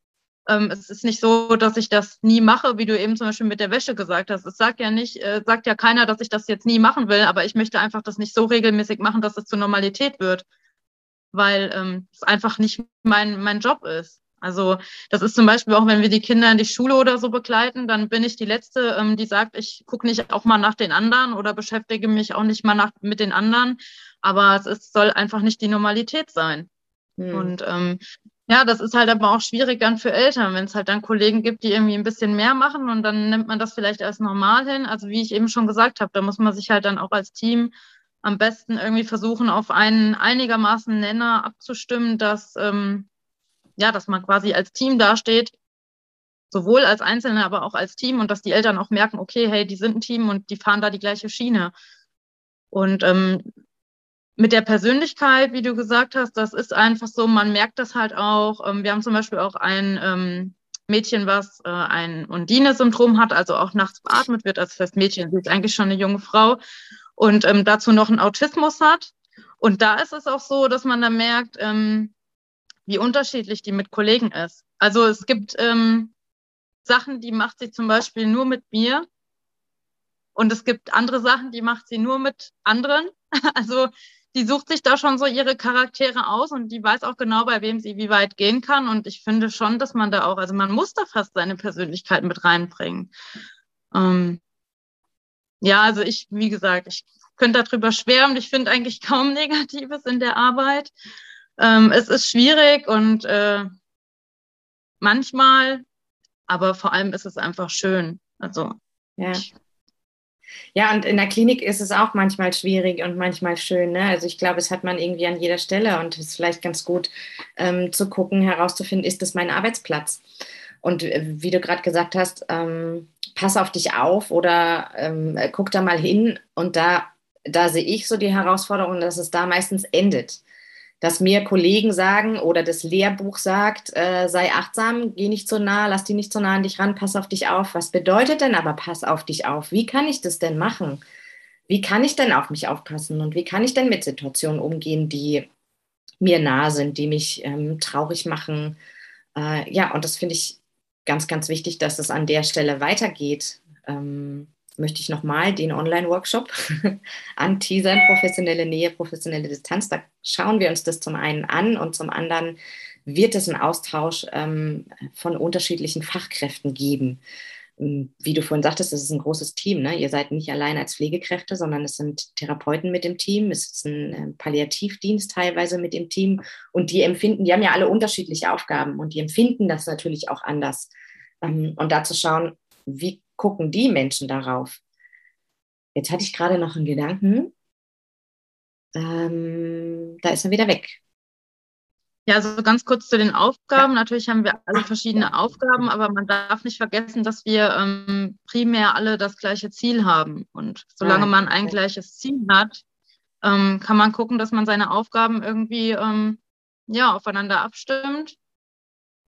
Ähm, 0.48 0.70
es 0.70 0.90
ist 0.90 1.04
nicht 1.04 1.20
so, 1.20 1.56
dass 1.56 1.76
ich 1.76 1.88
das 1.88 2.18
nie 2.22 2.40
mache, 2.40 2.78
wie 2.78 2.86
du 2.86 2.98
eben 2.98 3.16
zum 3.16 3.26
Beispiel 3.26 3.46
mit 3.46 3.60
der 3.60 3.70
Wäsche 3.70 3.94
gesagt 3.94 4.30
hast. 4.30 4.46
Es 4.46 4.56
sagt 4.56 4.80
ja 4.80 4.90
nicht, 4.90 5.22
äh, 5.22 5.42
sagt 5.44 5.66
ja 5.66 5.74
keiner, 5.74 6.06
dass 6.06 6.20
ich 6.20 6.28
das 6.28 6.48
jetzt 6.48 6.66
nie 6.66 6.78
machen 6.78 7.08
will, 7.08 7.22
aber 7.22 7.44
ich 7.44 7.54
möchte 7.54 7.78
einfach 7.78 8.02
das 8.02 8.18
nicht 8.18 8.34
so 8.34 8.44
regelmäßig 8.46 9.00
machen, 9.00 9.20
dass 9.20 9.36
es 9.36 9.44
zur 9.44 9.58
Normalität 9.58 10.18
wird, 10.20 10.46
weil 11.32 11.70
ähm, 11.74 12.08
es 12.12 12.22
einfach 12.22 12.58
nicht 12.58 12.82
mein, 13.02 13.40
mein 13.40 13.60
Job 13.60 13.84
ist. 13.84 14.20
Also 14.40 14.78
das 15.10 15.22
ist 15.22 15.34
zum 15.34 15.46
Beispiel 15.46 15.74
auch, 15.74 15.86
wenn 15.86 16.02
wir 16.02 16.08
die 16.08 16.20
Kinder 16.20 16.50
in 16.50 16.58
die 16.58 16.64
Schule 16.64 16.96
oder 16.96 17.18
so 17.18 17.30
begleiten, 17.30 17.86
dann 17.86 18.08
bin 18.08 18.24
ich 18.24 18.36
die 18.36 18.46
Letzte, 18.46 18.96
ähm, 18.98 19.16
die 19.16 19.26
sagt, 19.26 19.56
ich 19.56 19.84
gucke 19.86 20.06
nicht 20.06 20.32
auch 20.32 20.44
mal 20.44 20.58
nach 20.58 20.74
den 20.74 20.92
anderen 20.92 21.34
oder 21.34 21.54
beschäftige 21.54 22.08
mich 22.08 22.34
auch 22.34 22.42
nicht 22.42 22.64
mal 22.64 22.74
nach, 22.74 22.90
mit 23.00 23.20
den 23.20 23.32
anderen. 23.32 23.78
Aber 24.20 24.56
es 24.56 24.66
ist, 24.66 24.92
soll 24.92 25.10
einfach 25.10 25.40
nicht 25.40 25.60
die 25.60 25.68
Normalität 25.68 26.30
sein. 26.30 26.70
Hm. 27.16 27.34
Und 27.34 27.64
ähm, 27.66 27.98
ja, 28.50 28.64
das 28.64 28.80
ist 28.80 28.94
halt 28.94 29.08
aber 29.08 29.30
auch 29.30 29.40
schwierig 29.40 29.78
dann 29.78 29.96
für 29.96 30.12
Eltern, 30.12 30.54
wenn 30.54 30.64
es 30.64 30.74
halt 30.74 30.88
dann 30.88 31.02
Kollegen 31.02 31.42
gibt, 31.42 31.62
die 31.62 31.72
irgendwie 31.72 31.94
ein 31.94 32.02
bisschen 32.02 32.34
mehr 32.34 32.54
machen 32.54 32.90
und 32.90 33.02
dann 33.04 33.30
nimmt 33.30 33.46
man 33.46 33.60
das 33.60 33.74
vielleicht 33.74 34.02
als 34.02 34.18
normal 34.18 34.68
hin. 34.68 34.86
Also 34.86 35.06
wie 35.08 35.22
ich 35.22 35.32
eben 35.32 35.46
schon 35.46 35.68
gesagt 35.68 36.00
habe, 36.00 36.10
da 36.12 36.20
muss 36.20 36.38
man 36.38 36.52
sich 36.52 36.68
halt 36.70 36.84
dann 36.84 36.98
auch 36.98 37.12
als 37.12 37.32
Team 37.32 37.72
am 38.22 38.38
besten 38.38 38.76
irgendwie 38.76 39.04
versuchen, 39.04 39.48
auf 39.48 39.70
einen 39.70 40.16
einigermaßen 40.16 40.98
Nenner 40.98 41.44
abzustimmen, 41.44 42.18
dass 42.18 42.54
ähm, 42.56 43.08
ja, 43.80 43.92
dass 43.92 44.06
man 44.06 44.22
quasi 44.22 44.52
als 44.52 44.72
Team 44.72 44.98
dasteht, 44.98 45.52
sowohl 46.50 46.84
als 46.84 47.00
Einzelne, 47.00 47.44
aber 47.44 47.62
auch 47.62 47.74
als 47.74 47.96
Team 47.96 48.20
und 48.20 48.30
dass 48.30 48.42
die 48.42 48.52
Eltern 48.52 48.78
auch 48.78 48.90
merken, 48.90 49.18
okay, 49.18 49.48
hey, 49.48 49.66
die 49.66 49.76
sind 49.76 49.96
ein 49.96 50.00
Team 50.00 50.28
und 50.28 50.50
die 50.50 50.56
fahren 50.56 50.80
da 50.80 50.90
die 50.90 50.98
gleiche 50.98 51.28
Schiene. 51.28 51.72
Und 52.70 53.02
ähm, 53.02 53.42
mit 54.36 54.52
der 54.52 54.62
Persönlichkeit, 54.62 55.52
wie 55.52 55.62
du 55.62 55.74
gesagt 55.74 56.14
hast, 56.14 56.32
das 56.32 56.52
ist 56.52 56.72
einfach 56.72 57.08
so, 57.08 57.26
man 57.26 57.52
merkt 57.52 57.78
das 57.78 57.94
halt 57.94 58.14
auch. 58.14 58.66
Ähm, 58.66 58.84
wir 58.84 58.92
haben 58.92 59.02
zum 59.02 59.12
Beispiel 59.12 59.38
auch 59.38 59.54
ein 59.54 59.98
ähm, 60.02 60.54
Mädchen, 60.88 61.26
was 61.26 61.60
äh, 61.64 61.68
ein 61.68 62.26
Undine-Syndrom 62.26 63.18
hat, 63.18 63.32
also 63.32 63.56
auch 63.56 63.74
nachts 63.74 64.00
beatmet 64.00 64.44
wird. 64.44 64.58
Also 64.58 64.74
das 64.78 64.94
Mädchen, 64.94 65.30
sie 65.30 65.38
ist 65.38 65.48
eigentlich 65.48 65.74
schon 65.74 65.86
eine 65.86 66.00
junge 66.00 66.18
Frau 66.18 66.58
und 67.14 67.44
ähm, 67.44 67.64
dazu 67.64 67.92
noch 67.92 68.08
einen 68.08 68.20
Autismus 68.20 68.80
hat. 68.80 69.10
Und 69.58 69.82
da 69.82 69.96
ist 69.96 70.12
es 70.12 70.26
auch 70.26 70.40
so, 70.40 70.68
dass 70.68 70.84
man 70.84 71.02
da 71.02 71.10
merkt, 71.10 71.56
ähm, 71.58 72.14
wie 72.90 72.98
unterschiedlich 72.98 73.62
die 73.62 73.70
mit 73.70 73.92
Kollegen 73.92 74.32
ist. 74.32 74.64
Also 74.80 75.06
es 75.06 75.24
gibt 75.24 75.54
ähm, 75.58 76.12
Sachen, 76.82 77.20
die 77.20 77.30
macht 77.30 77.60
sie 77.60 77.70
zum 77.70 77.86
Beispiel 77.86 78.26
nur 78.26 78.44
mit 78.44 78.64
mir. 78.72 79.06
Und 80.32 80.50
es 80.50 80.64
gibt 80.64 80.92
andere 80.92 81.20
Sachen, 81.20 81.52
die 81.52 81.62
macht 81.62 81.86
sie 81.86 81.98
nur 81.98 82.18
mit 82.18 82.50
anderen. 82.64 83.08
Also 83.54 83.86
die 84.34 84.44
sucht 84.44 84.68
sich 84.68 84.82
da 84.82 84.96
schon 84.96 85.18
so 85.18 85.26
ihre 85.26 85.54
Charaktere 85.54 86.26
aus 86.26 86.50
und 86.50 86.68
die 86.72 86.82
weiß 86.82 87.04
auch 87.04 87.16
genau, 87.16 87.44
bei 87.44 87.60
wem 87.60 87.78
sie 87.78 87.96
wie 87.96 88.10
weit 88.10 88.36
gehen 88.36 88.60
kann. 88.60 88.88
Und 88.88 89.06
ich 89.06 89.22
finde 89.22 89.52
schon, 89.52 89.78
dass 89.78 89.94
man 89.94 90.10
da 90.10 90.24
auch, 90.24 90.36
also 90.36 90.52
man 90.52 90.72
muss 90.72 90.92
da 90.92 91.06
fast 91.06 91.34
seine 91.34 91.54
Persönlichkeit 91.54 92.24
mit 92.24 92.42
reinbringen. 92.42 93.12
Ähm, 93.94 94.40
ja, 95.60 95.82
also 95.82 96.00
ich, 96.00 96.26
wie 96.30 96.48
gesagt, 96.48 96.88
ich 96.88 97.04
könnte 97.36 97.62
darüber 97.62 97.92
schwärmen. 97.92 98.36
Ich 98.36 98.50
finde 98.50 98.72
eigentlich 98.72 99.00
kaum 99.00 99.32
Negatives 99.32 100.04
in 100.06 100.18
der 100.18 100.36
Arbeit. 100.36 100.90
Ähm, 101.60 101.92
es 101.92 102.08
ist 102.08 102.30
schwierig 102.30 102.88
und 102.88 103.24
äh, 103.26 103.64
manchmal, 104.98 105.84
aber 106.46 106.74
vor 106.74 106.92
allem 106.92 107.12
ist 107.12 107.26
es 107.26 107.36
einfach 107.36 107.70
schön. 107.70 108.18
Also 108.38 108.72
ja. 109.16 109.32
Ja, 110.74 110.92
und 110.92 111.04
in 111.04 111.16
der 111.16 111.28
Klinik 111.28 111.62
ist 111.62 111.80
es 111.80 111.92
auch 111.92 112.14
manchmal 112.14 112.52
schwierig 112.52 113.02
und 113.02 113.16
manchmal 113.16 113.56
schön. 113.56 113.92
Ne? 113.92 114.02
Also 114.02 114.26
ich 114.26 114.38
glaube, 114.38 114.58
es 114.58 114.70
hat 114.70 114.82
man 114.82 114.98
irgendwie 114.98 115.26
an 115.26 115.40
jeder 115.40 115.58
Stelle 115.58 116.00
und 116.00 116.18
es 116.18 116.28
ist 116.28 116.36
vielleicht 116.36 116.62
ganz 116.62 116.84
gut 116.84 117.10
ähm, 117.56 117.92
zu 117.92 118.08
gucken, 118.08 118.42
herauszufinden, 118.42 119.06
ist 119.06 119.22
das 119.22 119.34
mein 119.34 119.50
Arbeitsplatz? 119.50 120.22
Und 120.80 121.02
äh, 121.02 121.22
wie 121.24 121.50
du 121.50 121.60
gerade 121.60 121.82
gesagt 121.82 122.14
hast, 122.14 122.46
ähm, 122.48 123.08
pass 123.34 123.56
auf 123.56 123.70
dich 123.70 123.94
auf 123.94 124.30
oder 124.30 124.90
ähm, 124.96 125.38
guck 125.52 125.70
da 125.70 125.82
mal 125.82 125.98
hin. 125.98 126.38
Und 126.54 126.74
da, 126.74 127.06
da 127.44 127.68
sehe 127.68 127.84
ich 127.84 128.08
so 128.08 128.16
die 128.16 128.32
Herausforderung, 128.32 129.00
dass 129.00 129.18
es 129.18 129.30
da 129.30 129.46
meistens 129.46 129.84
endet 129.84 130.40
dass 131.00 131.20
mir 131.20 131.44
Kollegen 131.44 131.92
sagen 131.92 132.38
oder 132.38 132.62
das 132.62 132.82
Lehrbuch 132.82 133.38
sagt, 133.38 133.90
äh, 133.96 134.28
sei 134.28 134.52
achtsam, 134.52 135.14
geh 135.16 135.28
nicht 135.28 135.48
so 135.48 135.58
nah, 135.58 135.86
lass 135.86 136.04
die 136.04 136.14
nicht 136.14 136.32
so 136.32 136.40
nah 136.40 136.56
an 136.56 136.62
dich 136.62 136.78
ran, 136.78 136.94
pass 136.94 137.16
auf 137.16 137.26
dich 137.26 137.48
auf. 137.48 137.74
Was 137.74 137.90
bedeutet 137.90 138.42
denn 138.42 138.54
aber 138.54 138.74
pass 138.74 139.02
auf 139.02 139.24
dich 139.24 139.46
auf? 139.46 139.72
Wie 139.72 139.86
kann 139.86 140.06
ich 140.06 140.20
das 140.20 140.38
denn 140.38 140.58
machen? 140.58 141.00
Wie 141.66 141.80
kann 141.80 142.04
ich 142.04 142.16
denn 142.16 142.32
auf 142.32 142.50
mich 142.50 142.68
aufpassen 142.68 143.20
und 143.20 143.34
wie 143.34 143.44
kann 143.44 143.64
ich 143.64 143.74
denn 143.74 143.88
mit 143.88 144.04
Situationen 144.04 144.60
umgehen, 144.60 145.08
die 145.08 145.48
mir 146.18 146.38
nahe 146.38 146.70
sind, 146.70 146.98
die 146.98 147.06
mich 147.06 147.44
ähm, 147.44 147.80
traurig 147.80 148.26
machen? 148.26 148.76
Äh, 149.36 149.72
ja, 149.72 149.94
und 149.94 150.04
das 150.04 150.16
finde 150.18 150.34
ich 150.34 150.58
ganz, 151.06 151.28
ganz 151.28 151.48
wichtig, 151.48 151.78
dass 151.78 151.98
es 151.98 152.10
an 152.10 152.26
der 152.26 152.42
Stelle 152.42 152.80
weitergeht. 152.80 153.60
Ähm, 153.86 154.48
möchte 154.80 155.00
ich 155.00 155.08
nochmal 155.08 155.54
den 155.54 155.72
Online-Workshop 155.72 156.50
anteasern, 157.36 158.00
professionelle 158.08 158.66
Nähe, 158.66 158.90
professionelle 158.90 159.48
Distanz. 159.48 159.88
Da 159.88 160.02
schauen 160.22 160.58
wir 160.58 160.70
uns 160.70 160.82
das 160.82 161.00
zum 161.00 161.14
einen 161.14 161.44
an 161.44 161.76
und 161.76 161.94
zum 161.94 162.10
anderen 162.10 162.58
wird 163.04 163.34
es 163.34 163.48
einen 163.48 163.60
Austausch 163.60 164.26
ähm, 164.32 164.86
von 165.14 165.36
unterschiedlichen 165.36 166.02
Fachkräften 166.02 166.74
geben. 166.74 167.20
Ähm, 167.78 168.14
wie 168.18 168.34
du 168.34 168.42
vorhin 168.42 168.62
sagtest, 168.62 168.92
es 168.92 169.02
ist 169.02 169.10
ein 169.10 169.20
großes 169.20 169.54
Team. 169.54 169.82
Ne? 169.82 169.96
Ihr 169.96 170.08
seid 170.08 170.30
nicht 170.30 170.50
allein 170.50 170.76
als 170.76 170.96
Pflegekräfte, 170.96 171.56
sondern 171.56 171.84
es 171.84 171.96
sind 171.96 172.34
Therapeuten 172.36 172.90
mit 172.90 173.04
dem 173.04 173.18
Team, 173.18 173.50
es 173.50 173.70
ist 173.70 173.86
ein 173.86 174.12
äh, 174.12 174.32
Palliativdienst 174.38 175.30
teilweise 175.30 175.78
mit 175.78 175.94
dem 175.94 176.08
Team 176.08 176.42
und 176.72 176.90
die 176.90 177.02
empfinden, 177.02 177.44
die 177.44 177.52
haben 177.52 177.62
ja 177.62 177.72
alle 177.72 177.88
unterschiedliche 177.88 178.52
Aufgaben 178.52 178.98
und 178.98 179.14
die 179.14 179.20
empfinden 179.20 179.68
das 179.68 179.86
natürlich 179.86 180.28
auch 180.28 180.42
anders. 180.42 180.90
Ähm, 181.42 181.74
und 181.76 181.90
da 181.90 182.04
zu 182.04 182.14
schauen, 182.14 182.52
wie 182.86 183.22
gucken 183.40 183.70
die 183.70 183.88
Menschen 183.88 184.28
darauf? 184.28 184.80
Jetzt 185.94 186.10
hatte 186.10 186.22
ich 186.22 186.34
gerade 186.34 186.58
noch 186.58 186.76
einen 186.76 186.84
Gedanken. 186.84 187.54
Ähm, 188.94 190.18
da 190.20 190.28
ist 190.28 190.44
er 190.44 190.50
wieder 190.50 190.68
weg. 190.68 191.00
Ja, 192.26 192.34
also 192.34 192.62
ganz 192.62 192.84
kurz 192.84 193.08
zu 193.08 193.16
den 193.16 193.34
Aufgaben. 193.34 193.94
Ja. 193.94 194.00
Natürlich 194.00 194.28
haben 194.28 194.44
wir 194.44 194.60
alle 194.66 194.84
verschiedene 194.84 195.34
Aufgaben, 195.34 195.88
aber 195.88 196.12
man 196.12 196.26
darf 196.26 196.64
nicht 196.64 196.76
vergessen, 196.76 197.22
dass 197.22 197.46
wir 197.46 197.74
ähm, 197.78 198.38
primär 198.46 198.94
alle 198.94 199.16
das 199.16 199.38
gleiche 199.38 199.70
Ziel 199.70 200.04
haben. 200.04 200.46
Und 200.52 200.84
solange 200.94 201.24
man 201.24 201.48
ein 201.48 201.66
gleiches 201.66 202.18
Ziel 202.18 202.46
hat, 202.50 202.82
ähm, 203.42 203.80
kann 203.80 203.96
man 203.96 204.12
gucken, 204.12 204.36
dass 204.36 204.52
man 204.52 204.66
seine 204.66 204.90
Aufgaben 204.90 205.42
irgendwie 205.42 205.92
ähm, 205.92 206.38
ja, 206.88 207.14
aufeinander 207.14 207.62
abstimmt 207.62 208.36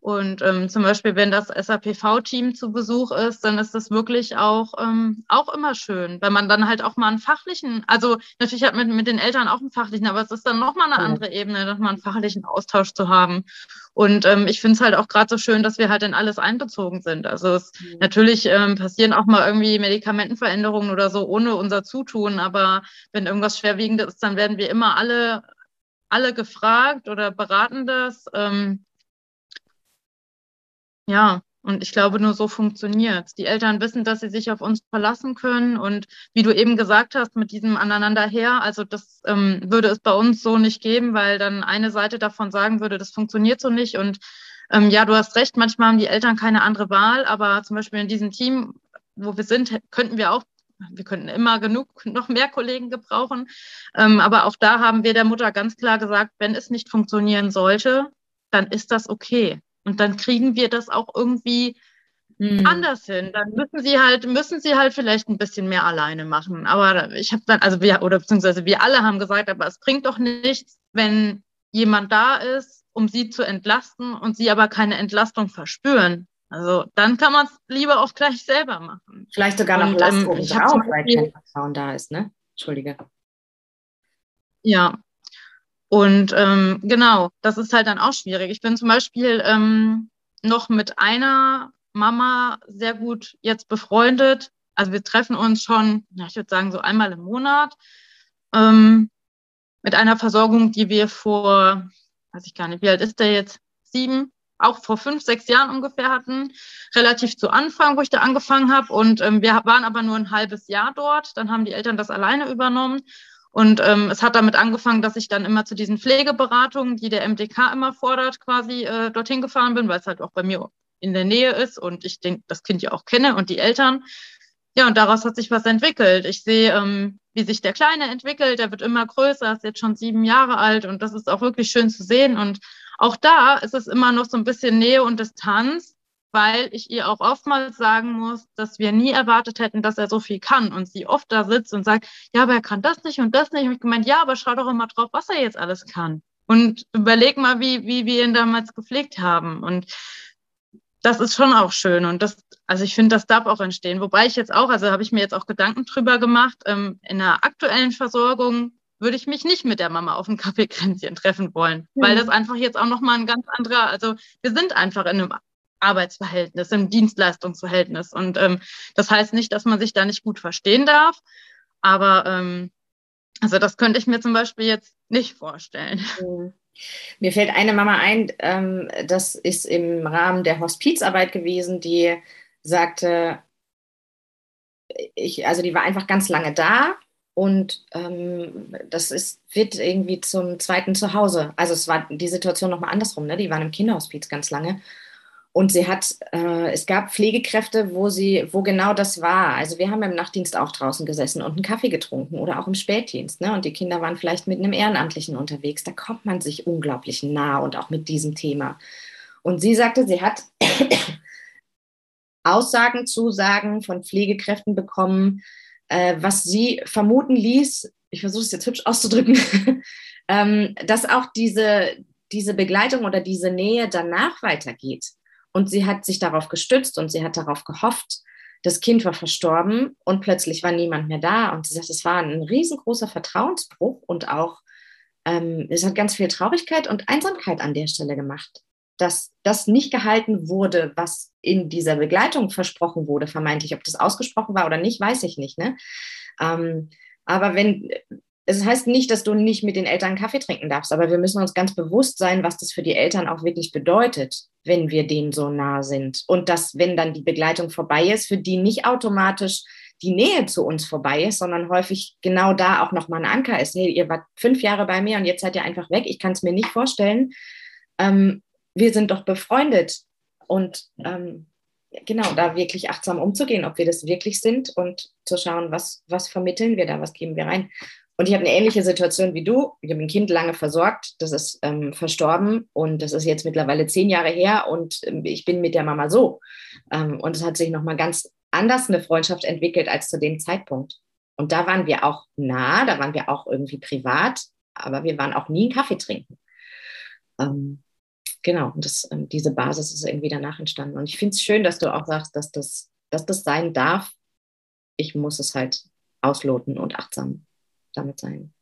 und 0.03 0.43
ähm, 0.43 0.69
zum 0.69 0.83
Beispiel, 0.83 1.15
wenn 1.15 1.31
das 1.31 1.47
SAPV-Team 1.47 2.57
zu 2.57 2.73
Besuch 2.73 3.13
ist, 3.13 3.45
dann 3.45 3.57
ist 3.61 3.73
das 3.73 3.89
wirklich 3.93 4.37
auch, 4.37 4.73
ähm, 4.81 5.25
auch 5.29 5.55
immer 5.55 5.77
schön, 5.77 6.21
weil 6.21 6.31
man 6.31 6.49
dann 6.49 6.67
halt 6.67 6.83
auch 6.83 6.97
mal 6.97 7.07
einen 7.07 7.21
fachlichen, 7.21 7.85
also 7.87 8.17
natürlich 8.41 8.65
hat 8.65 8.75
man 8.75 8.89
mit, 8.89 8.97
mit 8.97 9.07
den 9.07 9.21
Eltern 9.21 9.47
auch 9.47 9.61
einen 9.61 9.71
fachlichen, 9.71 10.09
aber 10.09 10.21
es 10.21 10.33
ist 10.33 10.45
dann 10.45 10.59
nochmal 10.59 10.93
eine 10.93 10.99
andere 10.99 11.31
Ebene, 11.31 11.65
nochmal 11.67 11.91
einen 11.91 12.03
fachlichen 12.03 12.45
Austausch 12.45 12.95
zu 12.95 13.09
haben. 13.09 13.45
Und 13.95 14.27
ähm, 14.27 14.49
ich 14.49 14.61
finde 14.61 14.75
es 14.75 14.81
halt 14.81 14.97
auch 14.97 15.07
gerade 15.07 15.29
so 15.29 15.39
schön, 15.39 15.63
dass 15.63 15.79
wir 15.79 15.89
halt 15.89 16.03
in 16.03 16.15
alles 16.15 16.37
einbezogen 16.37 17.01
sind. 17.01 17.25
Also 17.25 17.55
es, 17.55 17.71
mhm. 17.79 17.99
natürlich 18.01 18.47
ähm, 18.47 18.75
passieren 18.75 19.13
auch 19.13 19.27
mal 19.27 19.47
irgendwie 19.47 19.79
Medikamentenveränderungen 19.79 20.91
oder 20.91 21.11
so 21.11 21.29
ohne 21.29 21.55
unser 21.55 21.85
Zutun, 21.85 22.41
aber 22.41 22.83
wenn 23.13 23.27
irgendwas 23.27 23.57
Schwerwiegendes 23.57 24.15
ist, 24.15 24.23
dann 24.25 24.35
werden 24.35 24.59
wir 24.59 24.69
immer 24.69 24.97
alle 24.97 25.45
alle 26.09 26.35
gefragt 26.35 27.09
oder 27.09 27.31
beraten 27.31 27.87
das. 27.87 28.27
Ähm, 28.35 28.85
ja, 31.07 31.43
und 31.63 31.83
ich 31.83 31.93
glaube, 31.93 32.19
nur 32.21 32.35
so 32.35 32.49
funktioniert 32.49 33.39
Die 33.39 33.47
Eltern 33.47 33.81
wissen, 33.81 34.03
dass 34.03 34.21
sie 34.21 34.31
sich 34.31 34.51
auf 34.51 34.61
uns 34.61 34.81
verlassen 34.91 35.37
können. 35.37 35.77
Und 35.77 36.07
wie 36.35 36.43
du 36.43 36.53
eben 36.53 36.77
gesagt 36.77 37.15
hast, 37.15 37.37
mit 37.37 37.53
diesem 37.53 37.77
Aneinander 37.77 38.27
her, 38.27 38.63
also 38.63 38.83
das 38.85 39.23
ähm, 39.27 39.61
würde 39.65 39.89
es 39.89 40.01
bei 40.01 40.13
uns 40.13 40.43
so 40.43 40.59
nicht 40.59 40.83
geben, 40.83 41.15
weil 41.15 41.39
dann 41.39 41.63
eine 41.63 41.93
Seite 41.93 42.19
davon 42.19 42.51
sagen 42.51 42.81
würde, 42.81 42.99
das 42.99 43.11
funktioniert 43.11 43.61
so 43.61 43.71
nicht. 43.71 43.97
Und 43.97 44.19
ähm, 44.71 44.91
ja, 44.91 45.05
du 45.05 45.15
hast 45.15 45.37
recht, 45.37 45.57
manchmal 45.57 45.89
haben 45.89 45.99
die 45.99 46.07
Eltern 46.07 46.37
keine 46.37 46.63
andere 46.63 46.91
Wahl, 46.91 47.25
aber 47.27 47.63
zum 47.63 47.77
Beispiel 47.77 48.01
in 48.01 48.09
diesem 48.09 48.33
Team, 48.33 48.75
wo 49.15 49.37
wir 49.37 49.45
sind, 49.45 49.79
könnten 49.91 50.19
wir 50.19 50.33
auch 50.33 50.43
wir 50.91 51.05
könnten 51.05 51.29
immer 51.29 51.61
genug 51.61 52.05
noch 52.07 52.29
mehr 52.29 52.49
Kollegen 52.49 52.91
gebrauchen. 52.91 53.49
Ähm, 53.95 54.19
aber 54.19 54.47
auch 54.47 54.57
da 54.59 54.81
haben 54.81 55.05
wir 55.05 55.15
der 55.15 55.25
Mutter 55.25 55.53
ganz 55.53 55.77
klar 55.77 55.99
gesagt, 55.99 56.33
wenn 56.39 56.57
es 56.57 56.71
nicht 56.71 56.89
funktionieren 56.89 57.53
sollte, 57.53 58.11
dann 58.51 58.67
ist 58.67 58.91
das 58.91 59.09
okay. 59.09 59.61
Und 59.85 60.01
dann 60.01 60.17
kriegen 60.17 60.55
wir 60.55 60.69
das 60.69 60.89
auch 60.89 61.09
irgendwie 61.15 61.77
hm. 62.39 62.67
anders 62.67 63.07
hin. 63.07 63.31
Dann 63.33 63.51
müssen 63.51 63.83
sie 63.83 63.99
halt, 63.99 64.27
müssen 64.27 64.61
sie 64.61 64.75
halt 64.75 64.95
vielleicht 64.95 65.29
ein 65.29 65.39
bisschen 65.39 65.69
mehr 65.69 65.85
alleine 65.85 66.25
machen. 66.25 66.67
Aber 66.67 67.13
ich 67.13 67.33
habe 67.33 67.43
dann, 67.47 67.61
also 67.61 67.81
wir, 67.81 68.03
oder 68.03 68.19
beziehungsweise 68.19 68.65
wir 68.65 68.83
alle 68.83 69.03
haben 69.03 69.19
gesagt, 69.19 69.49
aber 69.49 69.67
es 69.67 69.79
bringt 69.79 70.07
doch 70.07 70.19
nichts, 70.19 70.79
wenn 70.93 71.43
jemand 71.73 72.13
da 72.13 72.37
ist, 72.37 72.85
um 72.93 73.09
sie 73.09 73.31
zu 73.31 73.43
entlasten 73.43 74.15
und 74.15 74.37
sie 74.37 74.51
aber 74.51 74.69
keine 74.69 74.97
Entlastung 74.97 75.49
verspüren. 75.49 76.29
Also 76.49 76.85
dann 76.95 77.17
kann 77.17 77.33
man 77.33 77.47
es 77.47 77.59
lieber 77.67 78.01
auch 78.01 78.13
gleich 78.15 78.45
selber 78.45 78.79
machen. 78.79 79.27
Vielleicht 79.33 79.59
sogar 79.59 79.79
noch 79.79 79.99
Last 79.99 80.19
ähm, 80.19 80.33
ich 80.33 80.51
drauf, 80.51 80.75
weil 80.87 81.05
kein 81.07 81.33
Vertrauen 81.33 81.73
da 81.73 81.95
ist, 81.95 82.11
ne? 82.11 82.31
Entschuldige. 82.51 82.99
Ja, 84.63 84.99
und 85.93 86.33
ähm, 86.35 86.81
genau, 86.83 87.29
das 87.43 87.59
ist 87.59 87.75
halt 87.75 87.87
dann 87.87 87.99
auch 87.99 88.15
schwierig. 88.15 88.51
Ich 88.51 88.63
bin 88.63 88.79
zum 88.79 88.89
Beispiel 88.89 89.43
ähm, 89.45 90.09
noch 90.43 90.71
mit 90.71 90.99
einer 90.99 91.71
Mama 91.93 92.59
sehr 92.67 92.95
gut 92.95 93.37
jetzt 93.43 93.69
befreundet. 93.69 94.53
Also 94.75 94.91
wir 94.93 95.05
treffen 95.05 95.37
uns 95.37 95.63
schon, 95.63 96.07
ja, 96.15 96.25
ich 96.29 96.37
würde 96.37 96.49
sagen, 96.49 96.73
so 96.73 96.79
einmal 96.79 97.13
im 97.13 97.21
Monat 97.21 97.75
ähm, 98.55 99.11
mit 99.83 99.95
einer 99.95 100.17
Versorgung, 100.17 100.73
die 100.73 100.89
wir 100.89 101.09
vor, 101.09 101.87
weiß 102.33 102.47
ich 102.47 102.55
gar 102.55 102.69
nicht, 102.69 102.81
wie 102.81 102.89
alt 102.89 103.03
ist 103.03 103.21
der 103.21 103.31
jetzt? 103.31 103.61
Sieben, 103.83 104.33
auch 104.57 104.83
vor 104.83 104.97
fünf, 104.97 105.23
sechs 105.23 105.47
Jahren 105.47 105.69
ungefähr 105.69 106.09
hatten, 106.09 106.55
relativ 106.95 107.37
zu 107.37 107.51
Anfang, 107.51 107.99
wo 107.99 108.01
ich 108.01 108.09
da 108.09 108.21
angefangen 108.21 108.73
habe. 108.73 108.91
Und 108.95 109.21
ähm, 109.21 109.43
wir 109.43 109.61
waren 109.67 109.85
aber 109.85 110.01
nur 110.03 110.17
ein 110.17 110.31
halbes 110.31 110.69
Jahr 110.69 110.95
dort. 110.97 111.37
Dann 111.37 111.51
haben 111.51 111.67
die 111.67 111.75
Eltern 111.75 111.99
das 111.99 112.09
alleine 112.09 112.51
übernommen. 112.51 113.03
Und 113.53 113.81
ähm, 113.85 114.11
es 114.11 114.23
hat 114.23 114.35
damit 114.35 114.57
angefangen, 114.57 115.03
dass 115.03 115.15
ich 115.17 115.29
dann 115.29 115.45
immer 115.45 115.67
zu 115.67 115.75
diesen 115.75 115.99
Pflegeberatungen, 115.99 116.97
die 116.97 117.11
der 117.11 117.29
MDK 117.29 117.71
immer 117.73 117.93
fordert, 117.93 118.41
quasi 118.41 118.85
äh, 118.85 119.11
dorthin 119.11 119.43
gefahren 119.43 119.75
bin, 119.75 119.89
weil 119.89 120.01
es 120.01 120.07
halt 120.07 120.23
auch 120.23 120.33
bei 120.33 120.43
mir 120.43 120.71
in 121.01 121.13
der 121.13 121.25
Nähe 121.25 121.53
ist 121.53 121.79
und 121.79 122.05
ich 122.05 122.21
denke, 122.21 122.43
das 122.47 122.63
Kind 122.63 122.81
ja 122.81 122.93
auch 122.93 123.05
kenne 123.05 123.37
und 123.37 123.51
die 123.51 123.59
Eltern. 123.59 124.05
Ja, 124.75 124.87
und 124.87 124.97
daraus 124.97 125.25
hat 125.27 125.37
sich 125.37 125.51
was 125.51 125.67
entwickelt. 125.67 126.25
Ich 126.25 126.43
sehe, 126.45 126.75
ähm, 126.75 127.19
wie 127.35 127.43
sich 127.43 127.61
der 127.61 127.75
Kleine 127.75 128.05
entwickelt. 128.05 128.59
Der 128.59 128.71
wird 128.71 128.81
immer 128.81 129.05
größer, 129.07 129.53
ist 129.53 129.65
jetzt 129.65 129.81
schon 129.81 129.97
sieben 129.97 130.25
Jahre 130.25 130.57
alt 130.57 130.87
und 130.87 131.03
das 131.03 131.13
ist 131.13 131.29
auch 131.29 131.43
wirklich 131.43 131.71
schön 131.71 131.91
zu 131.91 132.05
sehen. 132.05 132.39
Und 132.39 132.59
auch 132.99 133.17
da 133.17 133.59
ist 133.59 133.75
es 133.75 133.87
immer 133.87 134.13
noch 134.13 134.25
so 134.25 134.39
ein 134.39 134.45
bisschen 134.45 134.79
Nähe 134.79 135.03
und 135.03 135.21
Distanz 135.21 135.95
weil 136.33 136.69
ich 136.73 136.91
ihr 136.91 137.09
auch 137.09 137.21
oftmals 137.21 137.77
sagen 137.77 138.13
muss, 138.13 138.47
dass 138.57 138.79
wir 138.79 138.93
nie 138.93 139.11
erwartet 139.11 139.59
hätten, 139.59 139.83
dass 139.83 139.99
er 139.99 140.09
so 140.09 140.21
viel 140.21 140.41
kann 140.41 140.73
und 140.73 140.89
sie 140.89 141.07
oft 141.07 141.31
da 141.31 141.45
sitzt 141.45 141.73
und 141.75 141.85
sagt, 141.85 142.07
ja, 142.35 142.43
aber 142.43 142.55
er 142.55 142.63
kann 142.63 142.83
das 142.83 143.05
nicht 143.05 143.21
und 143.21 143.35
das 143.35 143.53
nicht. 143.53 143.67
Und 143.67 143.73
ich 143.73 143.81
gemeint, 143.81 144.07
ja, 144.07 144.23
aber 144.23 144.37
schau 144.37 144.55
doch 144.55 144.69
immer 144.69 144.87
drauf, 144.87 145.11
was 145.13 145.29
er 145.29 145.41
jetzt 145.41 145.57
alles 145.57 145.85
kann. 145.87 146.23
Und 146.47 146.85
überleg 146.93 147.37
mal, 147.37 147.61
wie, 147.61 147.87
wie 147.87 148.07
wir 148.07 148.25
ihn 148.25 148.35
damals 148.35 148.75
gepflegt 148.75 149.19
haben. 149.19 149.63
Und 149.63 149.87
das 151.03 151.21
ist 151.21 151.35
schon 151.35 151.53
auch 151.53 151.73
schön. 151.73 152.05
Und 152.05 152.23
das, 152.23 152.37
also 152.67 152.85
ich 152.85 152.95
finde, 152.95 153.15
das 153.15 153.27
darf 153.27 153.47
auch 153.47 153.61
entstehen. 153.61 154.01
Wobei 154.01 154.27
ich 154.27 154.37
jetzt 154.37 154.53
auch, 154.53 154.71
also 154.71 154.91
habe 154.91 155.03
ich 155.03 155.13
mir 155.13 155.21
jetzt 155.21 155.35
auch 155.35 155.47
Gedanken 155.47 155.85
drüber 155.85 156.19
gemacht, 156.19 156.59
ähm, 156.67 156.99
in 157.03 157.19
der 157.19 157.45
aktuellen 157.45 157.93
Versorgung 157.93 158.73
würde 158.99 159.17
ich 159.17 159.27
mich 159.27 159.45
nicht 159.45 159.65
mit 159.65 159.81
der 159.81 159.91
Mama 159.91 160.15
auf 160.15 160.29
ein 160.29 160.37
Kaffeekränzchen 160.37 161.17
treffen 161.17 161.55
wollen, 161.55 161.89
mhm. 161.95 162.03
weil 162.03 162.17
das 162.17 162.29
einfach 162.29 162.55
jetzt 162.55 162.79
auch 162.79 162.87
nochmal 162.87 163.19
ein 163.19 163.27
ganz 163.27 163.45
anderer, 163.49 163.89
also 163.89 164.15
wir 164.43 164.53
sind 164.53 164.75
einfach 164.77 165.03
in 165.07 165.21
einem 165.21 165.33
Arbeitsverhältnis, 165.83 166.73
im 166.73 166.91
Dienstleistungsverhältnis. 166.91 168.13
Und 168.13 168.39
ähm, 168.39 168.61
das 168.95 169.11
heißt 169.11 169.33
nicht, 169.35 169.53
dass 169.53 169.65
man 169.65 169.79
sich 169.79 169.93
da 169.93 170.05
nicht 170.05 170.23
gut 170.23 170.39
verstehen 170.41 170.87
darf, 170.87 171.19
aber 171.83 172.25
ähm, 172.27 172.71
Also 173.41 173.59
das 173.59 173.77
könnte 173.77 173.99
ich 173.99 174.07
mir 174.07 174.21
zum 174.21 174.33
Beispiel 174.33 174.67
jetzt 174.67 174.95
nicht 175.09 175.35
vorstellen. 175.35 176.01
Mir 177.21 177.33
fällt 177.33 177.51
eine 177.51 177.75
Mama 177.75 177.99
ein, 177.99 178.33
ähm, 178.39 178.91
das 179.07 179.35
ist 179.35 179.67
im 179.67 180.07
Rahmen 180.07 180.43
der 180.43 180.59
Hospizarbeit 180.59 181.33
gewesen, 181.33 181.81
die 181.81 182.17
sagte, 182.63 183.43
ich, 185.15 185.47
also 185.47 185.63
die 185.63 185.75
war 185.75 185.83
einfach 185.83 186.07
ganz 186.07 186.29
lange 186.29 186.55
da 186.55 186.97
und 187.35 187.85
ähm, 187.93 188.77
das 188.89 189.11
ist, 189.11 189.41
wird 189.53 189.75
irgendwie 189.75 190.21
zum 190.21 190.59
zweiten 190.61 190.95
Zuhause. 190.95 191.53
Also 191.57 191.73
es 191.75 191.89
war 191.89 192.07
die 192.11 192.29
Situation 192.29 192.71
nochmal 192.71 192.91
andersrum, 192.93 193.27
ne? 193.27 193.37
Die 193.37 193.51
waren 193.51 193.63
im 193.63 193.71
Kinderhospiz 193.71 194.29
ganz 194.29 194.51
lange. 194.51 194.81
Und 195.55 195.71
sie 195.71 195.87
hat, 195.87 196.17
äh, 196.33 196.73
es 196.73 196.87
gab 196.87 197.13
Pflegekräfte, 197.13 197.95
wo 197.95 198.09
sie, 198.09 198.49
wo 198.53 198.63
genau 198.63 198.95
das 198.95 199.21
war. 199.21 199.55
Also 199.55 199.79
wir 199.79 199.91
haben 199.91 200.03
im 200.03 200.15
Nachtdienst 200.15 200.57
auch 200.57 200.73
draußen 200.73 201.05
gesessen 201.05 201.43
und 201.43 201.53
einen 201.53 201.63
Kaffee 201.63 201.91
getrunken 201.91 202.39
oder 202.39 202.59
auch 202.59 202.67
im 202.67 202.75
Spätdienst. 202.75 203.43
Ne? 203.43 203.53
Und 203.53 203.67
die 203.67 203.75
Kinder 203.75 204.01
waren 204.01 204.17
vielleicht 204.17 204.47
mit 204.47 204.59
einem 204.59 204.73
Ehrenamtlichen 204.73 205.37
unterwegs. 205.37 205.85
Da 205.85 205.93
kommt 205.93 206.25
man 206.25 206.41
sich 206.41 206.67
unglaublich 206.67 207.23
nah 207.23 207.59
und 207.59 207.77
auch 207.77 207.91
mit 207.91 208.09
diesem 208.09 208.35
Thema. 208.35 208.79
Und 209.43 209.61
sie 209.61 209.75
sagte, 209.75 210.07
sie 210.07 210.23
hat 210.23 210.43
Aussagen, 212.45 213.07
Zusagen 213.07 213.83
von 213.83 214.05
Pflegekräften 214.05 214.75
bekommen, 214.75 215.43
äh, 215.89 216.17
was 216.19 216.45
sie 216.45 216.81
vermuten 216.87 217.37
ließ, 217.37 217.93
ich 218.09 218.21
versuche 218.21 218.43
es 218.43 218.53
jetzt 218.53 218.67
hübsch 218.67 218.83
auszudrücken, 218.87 219.39
ähm, 220.29 220.75
dass 220.87 221.05
auch 221.05 221.27
diese, 221.37 221.91
diese 222.33 222.55
Begleitung 222.55 223.05
oder 223.05 223.21
diese 223.21 223.51
Nähe 223.51 223.89
danach 223.91 224.43
weitergeht. 224.43 225.13
Und 225.53 225.69
sie 225.69 225.87
hat 225.87 226.05
sich 226.05 226.19
darauf 226.19 226.49
gestützt 226.49 226.99
und 226.99 227.11
sie 227.11 227.23
hat 227.23 227.37
darauf 227.37 227.65
gehofft. 227.65 228.21
Das 228.63 228.81
Kind 228.81 229.05
war 229.05 229.13
verstorben 229.13 229.97
und 230.05 230.21
plötzlich 230.21 230.63
war 230.63 230.73
niemand 230.73 231.09
mehr 231.09 231.19
da. 231.19 231.51
Und 231.51 231.67
sie 231.67 231.75
sagt, 231.75 231.91
es 231.91 232.05
war 232.05 232.19
ein 232.19 232.43
riesengroßer 232.43 233.09
Vertrauensbruch 233.09 234.03
und 234.07 234.29
auch, 234.29 234.61
ähm, 235.25 235.67
es 235.71 235.85
hat 235.85 235.95
ganz 235.95 236.15
viel 236.17 236.29
Traurigkeit 236.29 236.89
und 236.89 237.09
Einsamkeit 237.09 237.61
an 237.61 237.75
der 237.75 237.87
Stelle 237.87 238.17
gemacht. 238.17 238.63
Dass 238.99 239.33
das 239.43 239.67
nicht 239.67 239.91
gehalten 239.91 240.49
wurde, 240.49 240.93
was 240.97 241.33
in 241.41 241.69
dieser 241.69 241.97
Begleitung 241.97 242.51
versprochen 242.51 243.09
wurde, 243.09 243.27
vermeintlich. 243.27 243.75
Ob 243.75 243.83
das 243.83 243.97
ausgesprochen 243.97 244.55
war 244.55 244.67
oder 244.67 244.79
nicht, 244.79 245.01
weiß 245.01 245.25
ich 245.25 245.39
nicht. 245.39 245.59
Ne? 245.59 245.77
Ähm, 246.41 246.91
aber 247.25 247.55
wenn, 247.55 247.91
es 248.45 248.65
heißt 248.65 248.89
nicht, 248.89 249.11
dass 249.11 249.23
du 249.23 249.35
nicht 249.35 249.63
mit 249.63 249.77
den 249.77 249.87
Eltern 249.87 250.17
Kaffee 250.17 250.41
trinken 250.41 250.69
darfst, 250.69 250.93
aber 250.93 251.11
wir 251.11 251.19
müssen 251.19 251.41
uns 251.41 251.55
ganz 251.55 251.75
bewusst 251.75 252.19
sein, 252.19 252.43
was 252.43 252.57
das 252.57 252.73
für 252.73 252.83
die 252.83 252.97
Eltern 252.97 253.29
auch 253.29 253.45
wirklich 253.45 253.71
bedeutet, 253.71 254.37
wenn 254.65 254.91
wir 254.91 255.07
denen 255.07 255.33
so 255.33 255.49
nah 255.49 255.83
sind. 255.83 256.25
Und 256.27 256.49
dass, 256.49 256.77
wenn 256.77 256.97
dann 256.97 257.15
die 257.15 257.23
Begleitung 257.23 257.71
vorbei 257.71 258.07
ist, 258.09 258.27
für 258.27 258.39
die 258.39 258.57
nicht 258.57 258.85
automatisch 258.85 259.63
die 260.03 260.13
Nähe 260.13 260.47
zu 260.47 260.67
uns 260.67 260.85
vorbei 260.85 261.25
ist, 261.25 261.39
sondern 261.39 261.69
häufig 261.69 262.17
genau 262.23 262.53
da 262.55 262.83
auch 262.83 262.91
nochmal 262.91 263.25
ein 263.25 263.31
Anker 263.31 263.61
ist. 263.61 263.77
Hey, 263.77 263.89
ihr 263.89 264.09
wart 264.09 264.25
fünf 264.35 264.61
Jahre 264.61 264.87
bei 264.87 265.01
mir 265.01 265.19
und 265.19 265.25
jetzt 265.25 265.43
seid 265.43 265.55
ihr 265.55 265.63
einfach 265.63 265.89
weg. 265.91 266.05
Ich 266.07 266.19
kann 266.19 266.33
es 266.33 266.43
mir 266.43 266.53
nicht 266.53 266.69
vorstellen. 266.69 267.31
Ähm, 267.99 268.43
wir 268.75 268.93
sind 268.93 269.13
doch 269.13 269.25
befreundet. 269.25 270.01
Und 270.49 270.87
ähm, 271.05 271.47
genau, 272.05 272.33
da 272.33 272.57
wirklich 272.57 272.91
achtsam 272.91 273.21
umzugehen, 273.21 273.65
ob 273.65 273.79
wir 273.79 273.87
das 273.87 274.05
wirklich 274.05 274.41
sind 274.41 274.71
und 274.77 275.11
zu 275.25 275.37
schauen, 275.37 275.71
was, 275.71 276.03
was 276.09 276.29
vermitteln 276.29 276.77
wir 276.77 276.87
da, 276.87 277.01
was 277.01 277.13
geben 277.13 277.37
wir 277.37 277.47
rein. 277.47 277.71
Und 278.17 278.29
ich 278.29 278.35
habe 278.35 278.45
eine 278.45 278.55
ähnliche 278.55 278.83
Situation 278.83 279.35
wie 279.35 279.45
du. 279.45 279.73
Ich 279.81 279.91
habe 279.91 280.03
ein 280.03 280.09
Kind 280.09 280.31
lange 280.31 280.55
versorgt, 280.55 281.15
das 281.19 281.33
ist 281.33 281.59
ähm, 281.63 281.93
verstorben 281.93 282.69
und 282.73 283.01
das 283.01 283.13
ist 283.13 283.25
jetzt 283.25 283.45
mittlerweile 283.45 283.87
zehn 283.87 284.11
Jahre 284.11 284.29
her 284.29 284.69
und 284.69 285.01
ähm, 285.05 285.25
ich 285.25 285.45
bin 285.45 285.61
mit 285.61 285.75
der 285.75 285.83
Mama 285.83 286.11
so. 286.11 286.41
Ähm, 286.93 287.21
und 287.21 287.37
es 287.37 287.43
hat 287.43 287.57
sich 287.57 287.71
nochmal 287.71 287.97
ganz 287.97 288.31
anders 288.51 288.89
eine 288.89 289.03
Freundschaft 289.03 289.45
entwickelt 289.45 289.89
als 289.89 290.09
zu 290.09 290.19
dem 290.19 290.39
Zeitpunkt. 290.39 290.99
Und 291.37 291.53
da 291.53 291.67
waren 291.67 291.87
wir 291.87 292.05
auch 292.05 292.27
nah, 292.37 292.85
da 292.85 292.99
waren 292.99 293.15
wir 293.15 293.29
auch 293.29 293.47
irgendwie 293.47 293.79
privat, 293.79 294.43
aber 294.75 295.05
wir 295.05 295.17
waren 295.17 295.33
auch 295.33 295.49
nie 295.49 295.65
einen 295.65 295.73
Kaffee 295.73 295.97
trinken. 295.97 296.39
Ähm, 297.41 297.83
genau, 298.43 298.73
und 298.73 298.85
das, 298.85 299.09
ähm, 299.11 299.29
diese 299.29 299.53
Basis 299.53 299.93
ist 299.93 300.07
irgendwie 300.07 300.29
danach 300.29 300.61
entstanden. 300.61 300.99
Und 300.99 301.09
ich 301.09 301.17
finde 301.17 301.35
es 301.35 301.43
schön, 301.43 301.65
dass 301.65 301.79
du 301.79 301.93
auch 301.93 302.07
sagst, 302.07 302.37
dass 302.37 302.53
das, 302.53 302.91
dass 303.09 303.25
das 303.25 303.43
sein 303.43 303.73
darf. 303.73 304.13
Ich 304.97 305.15
muss 305.15 305.39
es 305.39 305.55
halt 305.55 305.83
ausloten 306.21 306.79
und 306.79 306.97
achtsam 306.97 307.47
damit 307.93 308.21
sein. 308.21 308.53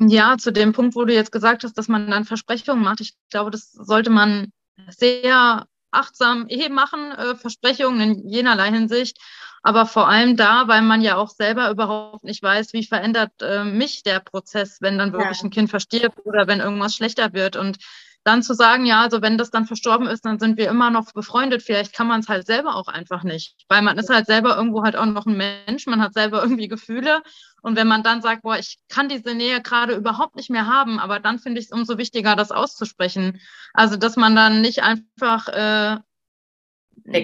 Ja, 0.00 0.36
zu 0.38 0.52
dem 0.52 0.72
Punkt, 0.72 0.94
wo 0.94 1.04
du 1.04 1.12
jetzt 1.12 1.32
gesagt 1.32 1.64
hast, 1.64 1.76
dass 1.76 1.88
man 1.88 2.08
dann 2.10 2.24
Versprechungen 2.24 2.84
macht. 2.84 3.00
Ich 3.00 3.14
glaube, 3.30 3.50
das 3.50 3.72
sollte 3.72 4.10
man 4.10 4.52
sehr 4.88 5.66
achtsam 5.90 6.46
eh 6.48 6.68
machen, 6.68 7.12
äh, 7.12 7.34
Versprechungen 7.34 8.00
in 8.00 8.28
jenerlei 8.28 8.70
Hinsicht. 8.70 9.18
Aber 9.62 9.86
vor 9.86 10.08
allem 10.08 10.36
da, 10.36 10.68
weil 10.68 10.82
man 10.82 11.02
ja 11.02 11.16
auch 11.16 11.30
selber 11.30 11.70
überhaupt 11.70 12.22
nicht 12.22 12.42
weiß, 12.42 12.72
wie 12.74 12.84
verändert 12.84 13.32
äh, 13.42 13.64
mich 13.64 14.04
der 14.04 14.20
Prozess, 14.20 14.78
wenn 14.80 14.98
dann 14.98 15.12
wirklich 15.12 15.38
ja. 15.38 15.44
ein 15.44 15.50
Kind 15.50 15.68
verstirbt 15.68 16.24
oder 16.24 16.46
wenn 16.46 16.60
irgendwas 16.60 16.94
schlechter 16.94 17.32
wird. 17.32 17.56
Und 17.56 17.78
dann 18.24 18.42
zu 18.42 18.54
sagen, 18.54 18.84
ja, 18.84 19.00
also 19.00 19.22
wenn 19.22 19.38
das 19.38 19.50
dann 19.50 19.66
verstorben 19.66 20.06
ist, 20.06 20.24
dann 20.24 20.38
sind 20.38 20.58
wir 20.58 20.68
immer 20.68 20.90
noch 20.90 21.12
befreundet. 21.12 21.62
Vielleicht 21.62 21.94
kann 21.94 22.06
man 22.06 22.20
es 22.20 22.28
halt 22.28 22.46
selber 22.46 22.74
auch 22.76 22.88
einfach 22.88 23.22
nicht, 23.22 23.54
weil 23.68 23.82
man 23.82 23.98
ist 23.98 24.10
halt 24.10 24.26
selber 24.26 24.56
irgendwo 24.56 24.82
halt 24.82 24.96
auch 24.96 25.06
noch 25.06 25.26
ein 25.26 25.36
Mensch, 25.36 25.86
man 25.86 26.02
hat 26.02 26.14
selber 26.14 26.42
irgendwie 26.42 26.68
Gefühle. 26.68 27.22
Und 27.62 27.76
wenn 27.76 27.88
man 27.88 28.02
dann 28.02 28.22
sagt, 28.22 28.42
boah, 28.42 28.58
ich 28.58 28.78
kann 28.88 29.08
diese 29.08 29.34
Nähe 29.34 29.60
gerade 29.62 29.94
überhaupt 29.94 30.36
nicht 30.36 30.50
mehr 30.50 30.66
haben, 30.66 30.98
aber 30.98 31.20
dann 31.20 31.38
finde 31.38 31.60
ich 31.60 31.66
es 31.66 31.72
umso 31.72 31.98
wichtiger, 31.98 32.36
das 32.36 32.52
auszusprechen. 32.52 33.40
Also, 33.72 33.96
dass 33.96 34.16
man 34.16 34.36
dann 34.36 34.60
nicht 34.60 34.82
einfach 34.82 35.48
äh, 35.48 35.96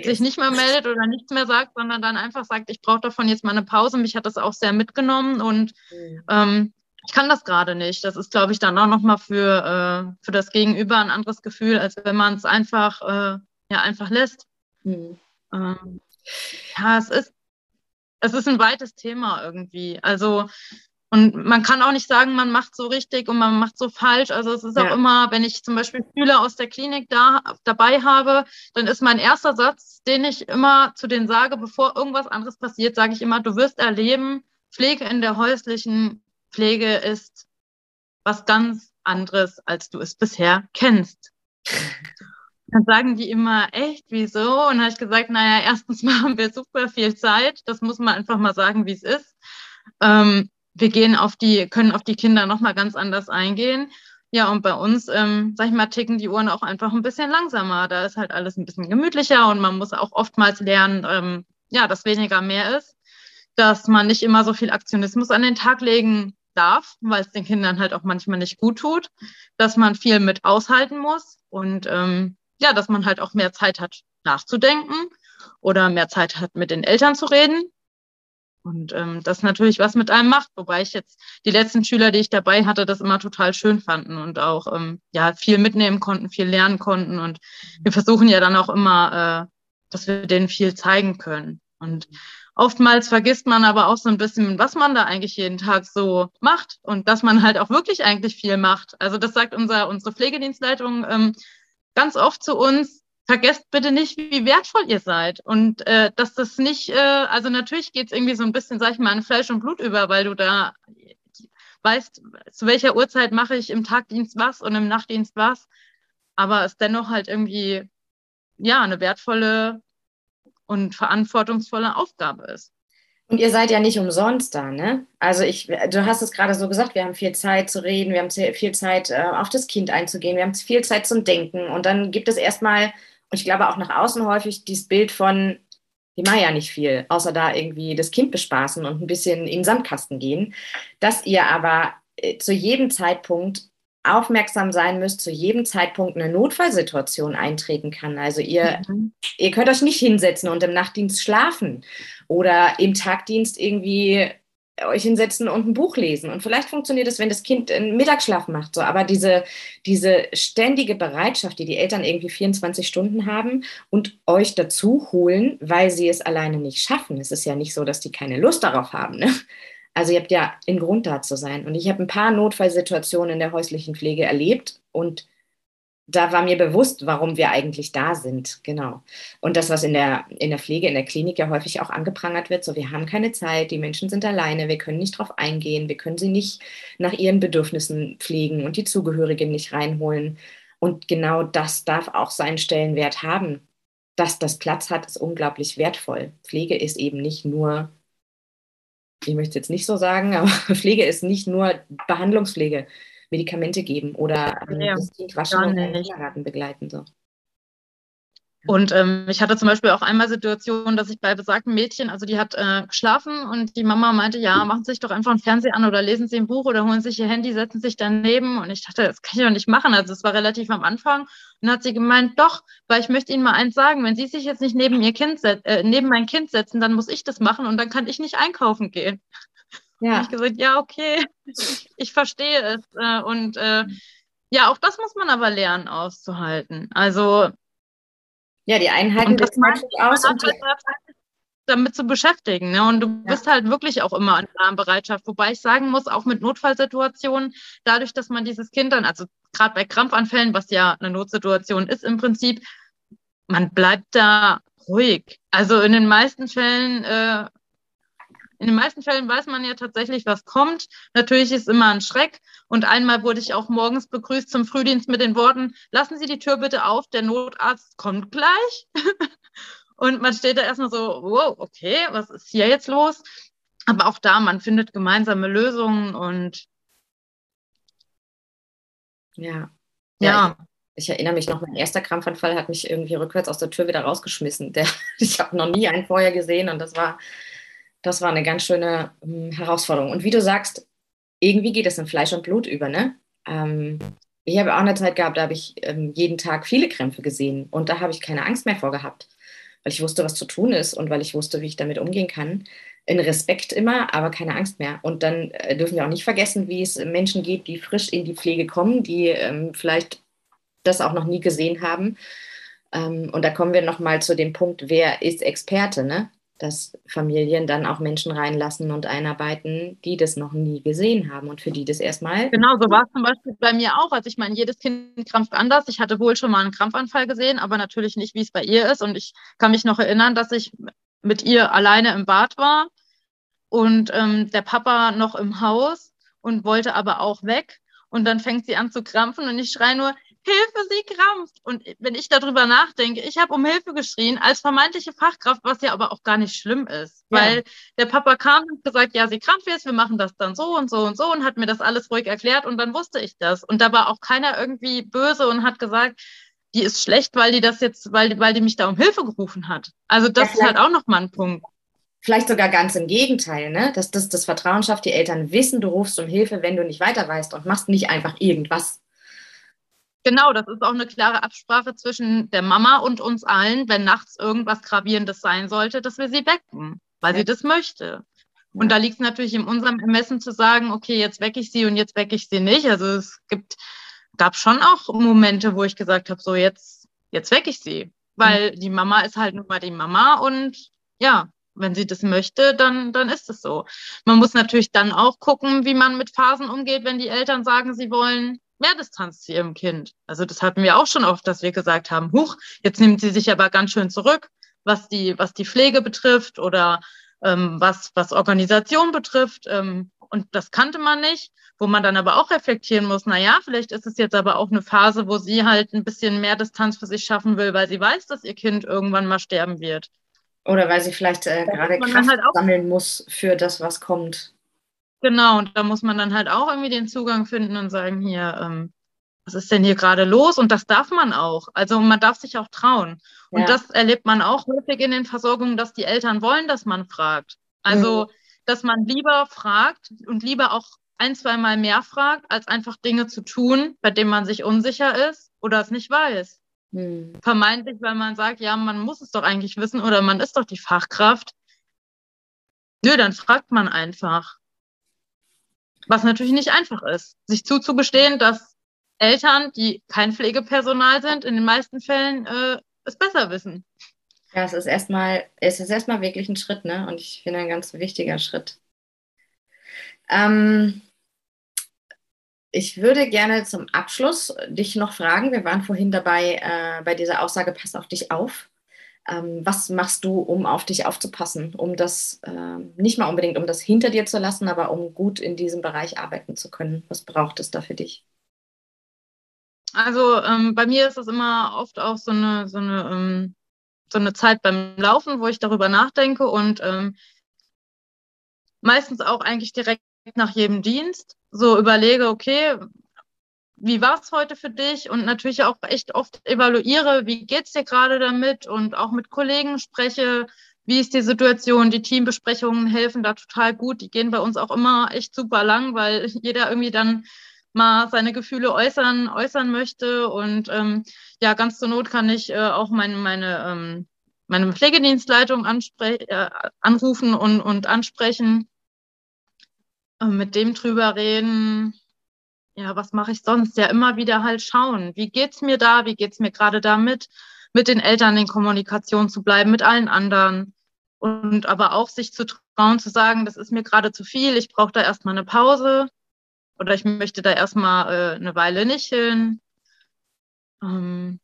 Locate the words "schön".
83.53-83.79, 403.93-404.11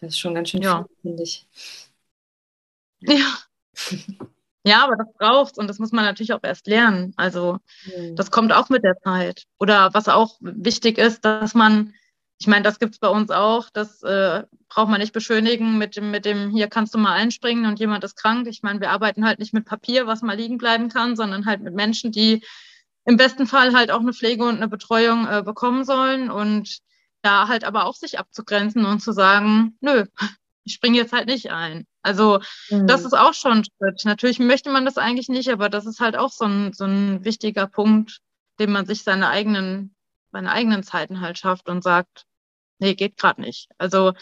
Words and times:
das 0.00 0.10
ist 0.10 0.18
schon 0.18 0.34
ganz 0.34 0.50
schön 0.50 0.62
ja. 0.62 0.84
viel, 0.84 0.96
finde 1.02 1.22
ich. 1.22 1.46
Ja. 3.00 3.38
ja, 4.64 4.84
aber 4.84 4.96
das 4.96 5.12
braucht's 5.18 5.58
und 5.58 5.68
das 5.68 5.78
muss 5.78 5.92
man 5.92 6.04
natürlich 6.04 6.32
auch 6.32 6.42
erst 6.42 6.66
lernen. 6.66 7.12
Also 7.16 7.58
mhm. 7.84 8.14
das 8.16 8.30
kommt 8.30 8.52
auch 8.52 8.68
mit 8.68 8.84
der 8.84 8.96
Zeit. 9.00 9.44
Oder 9.58 9.90
was 9.92 10.08
auch 10.08 10.36
wichtig 10.40 10.98
ist, 10.98 11.24
dass 11.24 11.54
man, 11.54 11.94
ich 12.38 12.46
meine, 12.46 12.62
das 12.62 12.78
gibt's 12.78 12.98
bei 12.98 13.08
uns 13.08 13.30
auch, 13.30 13.70
das 13.72 14.02
äh, 14.02 14.44
braucht 14.68 14.88
man 14.88 15.00
nicht 15.00 15.12
beschönigen 15.12 15.78
mit 15.78 15.96
dem, 15.96 16.10
mit 16.12 16.24
dem, 16.24 16.50
hier 16.50 16.68
kannst 16.68 16.94
du 16.94 16.98
mal 16.98 17.14
einspringen 17.14 17.66
und 17.66 17.80
jemand 17.80 18.04
ist 18.04 18.16
krank. 18.16 18.46
Ich 18.46 18.62
meine, 18.62 18.80
wir 18.80 18.90
arbeiten 18.90 19.26
halt 19.26 19.40
nicht 19.40 19.52
mit 19.52 19.64
Papier, 19.64 20.06
was 20.06 20.22
mal 20.22 20.36
liegen 20.36 20.58
bleiben 20.58 20.88
kann, 20.88 21.16
sondern 21.16 21.44
halt 21.44 21.60
mit 21.62 21.74
Menschen, 21.74 22.12
die 22.12 22.44
im 23.04 23.16
besten 23.16 23.46
Fall 23.48 23.74
halt 23.74 23.90
auch 23.90 24.00
eine 24.00 24.12
Pflege 24.12 24.44
und 24.44 24.56
eine 24.56 24.68
Betreuung 24.68 25.26
äh, 25.26 25.42
bekommen 25.44 25.84
sollen 25.84 26.30
und 26.30 26.78
da 27.22 27.48
halt 27.48 27.64
aber 27.64 27.86
auch 27.86 27.94
sich 27.94 28.18
abzugrenzen 28.18 28.84
und 28.84 29.00
zu 29.00 29.12
sagen, 29.12 29.76
nö, 29.80 30.04
ich 30.64 30.74
springe 30.74 30.98
jetzt 30.98 31.12
halt 31.12 31.26
nicht 31.26 31.50
ein. 31.50 31.86
Also 32.02 32.40
mhm. 32.70 32.86
das 32.86 33.04
ist 33.04 33.14
auch 33.14 33.34
schon 33.34 33.58
ein 33.58 33.64
Schritt. 33.64 34.04
Natürlich 34.04 34.38
möchte 34.38 34.70
man 34.70 34.84
das 34.84 34.98
eigentlich 34.98 35.28
nicht, 35.28 35.50
aber 35.50 35.68
das 35.68 35.86
ist 35.86 36.00
halt 36.00 36.16
auch 36.16 36.30
so 36.30 36.44
ein, 36.44 36.72
so 36.72 36.84
ein 36.84 37.24
wichtiger 37.24 37.66
Punkt, 37.66 38.20
den 38.58 38.72
man 38.72 38.86
sich 38.86 39.02
seine 39.02 39.28
eigenen, 39.28 39.94
seine 40.32 40.50
eigenen 40.52 40.82
Zeiten 40.82 41.20
halt 41.20 41.38
schafft 41.38 41.68
und 41.68 41.82
sagt, 41.82 42.26
nee, 42.78 42.94
geht 42.94 43.16
gerade 43.16 43.40
nicht. 43.40 43.68
Also 43.78 44.12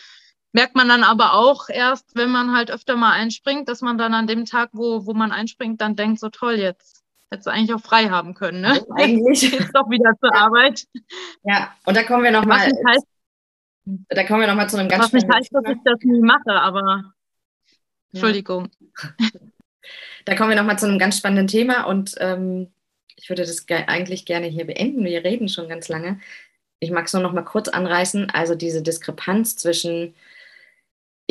merkt 0.53 0.75
man 0.75 0.89
dann 0.89 1.05
aber 1.05 1.35
auch 1.35 1.69
erst, 1.69 2.17
wenn 2.17 2.31
man 2.31 2.55
halt 2.55 2.71
öfter 2.71 2.97
mal 2.97 3.13
einspringt, 3.13 3.69
dass 3.69 3.81
man 3.81 3.99
dann 3.99 4.15
an 4.15 4.27
dem 4.27 4.45
Tag, 4.45 4.71
wo, 4.73 5.07
wo 5.07 5.15
man 5.15 5.33
einspringt, 5.33 5.81
dann 5.81 5.97
denkt, 5.97 6.21
so 6.21 6.29
toll, 6.29 6.55
jetzt 6.55 7.01
Hättest 7.33 7.47
du 7.47 7.53
eigentlich 7.53 7.75
auch 7.75 7.81
frei 7.81 8.09
haben 8.09 8.35
können, 8.35 8.61
ne? 8.61 8.85
Eigentlich. 8.97 9.43
Jetzt 9.53 9.71
doch 9.73 9.89
wieder 9.89 10.15
zur 10.19 10.35
Arbeit. 10.35 10.85
Ja, 11.45 11.73
und 11.87 11.97
da 11.97 12.03
kommen 12.03 12.25
wir 12.25 12.33
nochmal. 12.33 12.73
Da 14.09 14.25
kommen 14.25 14.41
wir 14.41 14.49
nochmal 14.49 14.69
zu 14.69 14.77
einem 14.77 14.89
ganz 14.89 15.05
Was 15.05 15.13
nicht 15.13 15.33
heißt, 15.33 15.55
dass 15.55 15.65
ich 15.65 15.79
das 15.85 15.99
nie 16.03 16.21
mache, 16.21 16.51
aber 16.51 17.13
Entschuldigung. 18.13 18.69
Da 20.27 20.37
kommen 20.37 20.51
wir 20.51 20.57
nochmal 20.57 20.79
zu 20.79 20.87
einem 20.87 20.99
ganz 20.99 21.17
spannenden 21.17 21.47
Thema 21.47 21.85
und 21.85 22.15
ähm, 22.19 22.69
ich 23.17 23.29
würde 23.31 23.43
das 23.43 23.67
ge 23.67 23.85
eigentlich 23.87 24.27
gerne 24.27 24.47
hier 24.47 24.67
beenden. 24.67 25.05
Wir 25.05 25.25
reden 25.25 25.49
schon 25.49 25.69
ganz 25.69 25.89
lange. 25.89 26.21
Ich 26.79 26.91
mag 26.91 27.07
es 27.07 27.13
nur 27.13 27.23
noch 27.23 27.33
mal 27.33 27.43
kurz 27.43 27.69
anreißen. 27.69 28.31
Also 28.31 28.55
diese 28.55 28.83
Diskrepanz 28.83 29.57
zwischen 29.57 30.15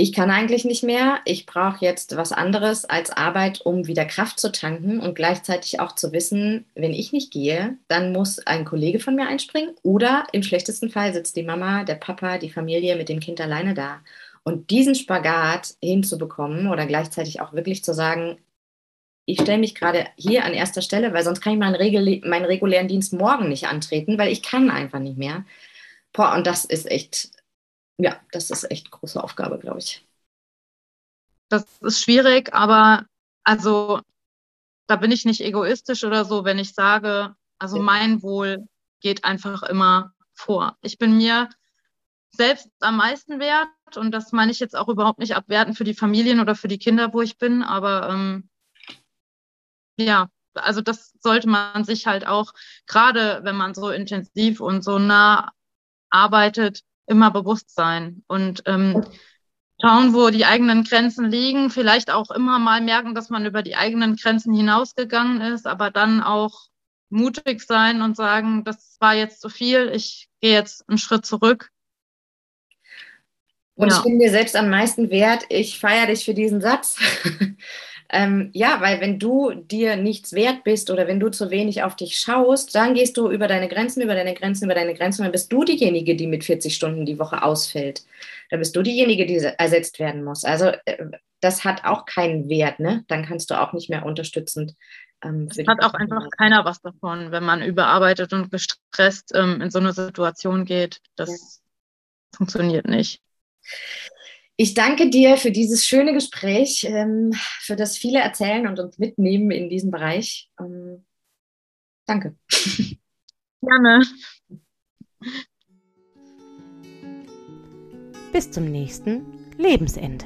ich 0.01 0.13
kann 0.13 0.31
eigentlich 0.31 0.63
nicht 0.63 0.81
mehr, 0.81 1.19
ich 1.25 1.45
brauche 1.45 1.83
jetzt 1.83 2.15
was 2.15 2.31
anderes 2.31 2.85
als 2.85 3.09
Arbeit, 3.09 3.59
um 3.65 3.85
wieder 3.85 4.05
Kraft 4.05 4.39
zu 4.39 4.49
tanken 4.49 5.01
und 5.01 5.13
gleichzeitig 5.13 5.81
auch 5.81 5.93
zu 5.93 6.13
wissen, 6.13 6.65
wenn 6.73 6.93
ich 6.93 7.11
nicht 7.11 7.33
gehe, 7.33 7.77
dann 7.89 8.13
muss 8.13 8.39
ein 8.47 8.63
Kollege 8.63 9.01
von 9.01 9.15
mir 9.15 9.27
einspringen 9.27 9.75
oder 9.83 10.25
im 10.31 10.41
schlechtesten 10.41 10.89
Fall 10.89 11.13
sitzt 11.13 11.35
die 11.35 11.43
Mama, 11.43 11.83
der 11.83 11.95
Papa, 11.95 12.37
die 12.37 12.49
Familie 12.49 12.95
mit 12.95 13.09
dem 13.09 13.19
Kind 13.19 13.41
alleine 13.41 13.73
da. 13.73 13.99
Und 14.43 14.69
diesen 14.71 14.95
Spagat 14.95 15.75
hinzubekommen 15.81 16.67
oder 16.67 16.85
gleichzeitig 16.85 17.41
auch 17.41 17.53
wirklich 17.53 17.83
zu 17.83 17.93
sagen, 17.93 18.39
ich 19.25 19.41
stelle 19.41 19.59
mich 19.59 19.75
gerade 19.75 20.07
hier 20.15 20.43
an 20.43 20.53
erster 20.53 20.81
Stelle, 20.81 21.13
weil 21.13 21.23
sonst 21.23 21.41
kann 21.41 21.53
ich 21.53 21.59
meinen, 21.59 21.75
Regul 21.75 22.21
meinen 22.25 22.45
regulären 22.45 22.87
Dienst 22.87 23.13
morgen 23.13 23.49
nicht 23.49 23.67
antreten, 23.67 24.17
weil 24.17 24.31
ich 24.31 24.41
kann 24.41 24.71
einfach 24.71 24.99
nicht 24.99 25.17
mehr. 25.17 25.45
Boah, 26.13 26.33
und 26.33 26.47
das 26.47 26.65
ist 26.65 26.89
echt 26.89 27.29
ja, 27.99 28.17
das 28.31 28.49
ist 28.49 28.71
echt 28.71 28.89
große 28.91 29.21
Aufgabe, 29.21 29.59
glaube 29.59 29.79
ich. 29.79 30.07
Das 31.49 31.65
ist 31.81 32.01
schwierig, 32.01 32.53
aber 32.53 33.05
also 33.43 33.99
da 34.87 34.95
bin 34.95 35.11
ich 35.11 35.25
nicht 35.25 35.41
egoistisch 35.41 36.03
oder 36.03 36.23
so, 36.23 36.45
wenn 36.45 36.59
ich 36.59 36.73
sage, 36.73 37.35
also 37.59 37.77
ja. 37.77 37.83
mein 37.83 38.23
Wohl 38.23 38.67
geht 39.01 39.25
einfach 39.25 39.63
immer 39.63 40.13
vor. 40.33 40.77
Ich 40.81 40.97
bin 40.97 41.17
mir 41.17 41.49
selbst 42.31 42.69
am 42.79 42.97
meisten 42.97 43.39
wert 43.39 43.67
und 43.97 44.11
das 44.11 44.31
meine 44.31 44.51
ich 44.51 44.59
jetzt 44.59 44.75
auch 44.75 44.87
überhaupt 44.89 45.19
nicht 45.19 45.35
abwerten 45.35 45.73
für 45.73 45.83
die 45.83 45.93
Familien 45.93 46.39
oder 46.39 46.55
für 46.55 46.67
die 46.67 46.79
Kinder, 46.79 47.13
wo 47.13 47.21
ich 47.21 47.37
bin, 47.37 47.63
aber 47.63 48.09
ähm, 48.09 48.49
ja, 49.97 50.29
also 50.53 50.81
das 50.81 51.13
sollte 51.21 51.47
man 51.47 51.83
sich 51.83 52.07
halt 52.07 52.25
auch, 52.25 52.53
gerade 52.87 53.41
wenn 53.43 53.55
man 53.55 53.73
so 53.73 53.89
intensiv 53.89 54.61
und 54.61 54.83
so 54.83 54.99
nah 54.99 55.51
arbeitet, 56.09 56.81
immer 57.05 57.31
bewusst 57.31 57.73
sein 57.73 58.23
und 58.27 58.63
ähm, 58.65 59.03
schauen, 59.81 60.13
wo 60.13 60.29
die 60.29 60.45
eigenen 60.45 60.83
Grenzen 60.83 61.29
liegen, 61.29 61.69
vielleicht 61.69 62.11
auch 62.11 62.31
immer 62.31 62.59
mal 62.59 62.81
merken, 62.81 63.15
dass 63.15 63.29
man 63.29 63.45
über 63.45 63.63
die 63.63 63.75
eigenen 63.75 64.15
Grenzen 64.15 64.53
hinausgegangen 64.53 65.41
ist, 65.41 65.67
aber 65.67 65.91
dann 65.91 66.21
auch 66.21 66.67
mutig 67.09 67.61
sein 67.61 68.01
und 68.01 68.15
sagen, 68.15 68.63
das 68.63 68.97
war 68.99 69.15
jetzt 69.15 69.41
zu 69.41 69.49
viel, 69.49 69.89
ich 69.93 70.29
gehe 70.41 70.53
jetzt 70.53 70.87
einen 70.87 70.97
Schritt 70.97 71.25
zurück. 71.25 71.71
Und 73.79 73.89
ja. 73.89 73.97
ich 73.97 74.03
bin 74.03 74.17
mir 74.17 74.29
selbst 74.29 74.57
am 74.57 74.69
meisten 74.69 75.09
wert. 75.09 75.45
Ich 75.47 75.79
feiere 75.79 76.07
dich 76.07 76.25
für 76.25 76.33
diesen 76.33 76.61
Satz. 76.61 76.95
Ähm, 78.11 78.49
ja, 78.53 78.81
weil 78.81 79.01
wenn 79.01 79.19
du 79.19 79.53
dir 79.53 79.95
nichts 79.95 80.33
wert 80.33 80.63
bist 80.63 80.89
oder 80.89 81.05
wenn 81.05 81.19
du 81.19 81.29
zu 81.29 81.51
wenig 81.51 81.83
auf 81.83 81.95
dich 81.95 82.15
schaust, 82.19 82.73
dann 82.73 82.95
gehst 82.95 83.17
du 83.17 83.29
über 83.29 83.47
deine 83.47 83.67
Grenzen, 83.67 84.01
über 84.01 84.15
deine 84.15 84.33
Grenzen, 84.33 84.65
über 84.65 84.73
deine 84.73 84.95
Grenzen, 84.95 85.21
dann 85.21 85.31
bist 85.31 85.53
du 85.53 85.63
diejenige, 85.63 86.15
die 86.15 86.25
mit 86.25 86.43
40 86.43 86.73
Stunden 86.73 87.05
die 87.05 87.19
Woche 87.19 87.43
ausfällt. 87.43 88.01
Dann 88.49 88.59
bist 88.59 88.75
du 88.75 88.81
diejenige, 88.81 89.27
die 89.27 89.35
ersetzt 89.35 89.99
werden 89.99 90.23
muss. 90.23 90.43
Also 90.43 90.71
äh, 90.85 91.05
das 91.39 91.63
hat 91.63 91.85
auch 91.85 92.05
keinen 92.05 92.49
Wert, 92.49 92.79
ne? 92.79 93.05
Dann 93.07 93.25
kannst 93.25 93.51
du 93.51 93.61
auch 93.61 93.73
nicht 93.73 93.91
mehr 93.91 94.03
unterstützend. 94.03 94.73
Ähm, 95.23 95.47
es 95.51 95.59
hat 95.67 95.83
auch 95.83 95.93
einfach 95.93 96.27
keiner 96.35 96.65
was 96.65 96.81
davon, 96.81 97.31
wenn 97.31 97.43
man 97.43 97.61
überarbeitet 97.61 98.33
und 98.33 98.49
gestresst 98.49 99.33
ähm, 99.35 99.61
in 99.61 99.69
so 99.69 99.77
eine 99.77 99.93
Situation 99.93 100.65
geht. 100.65 100.99
Das 101.15 101.29
ja. 101.29 102.37
funktioniert 102.37 102.87
nicht. 102.87 103.21
Ich 104.61 104.73
danke 104.73 105.09
dir 105.09 105.37
für 105.37 105.51
dieses 105.51 105.85
schöne 105.85 106.13
Gespräch, 106.13 106.83
ähm, 106.83 107.31
für 107.61 107.77
das 107.77 107.97
viele 107.97 108.19
erzählen 108.19 108.67
und 108.67 108.77
uns 108.79 108.97
mitnehmen 108.97 109.51
in 109.51 109.69
diesem 109.69 109.89
Bereich. 109.89 110.49
Ähm, 110.59 111.05
danke. 112.05 112.35
Gerne. 113.61 114.05
Bis 118.33 118.51
zum 118.51 118.65
nächsten 118.65 119.25
Lebensende. 119.57 120.25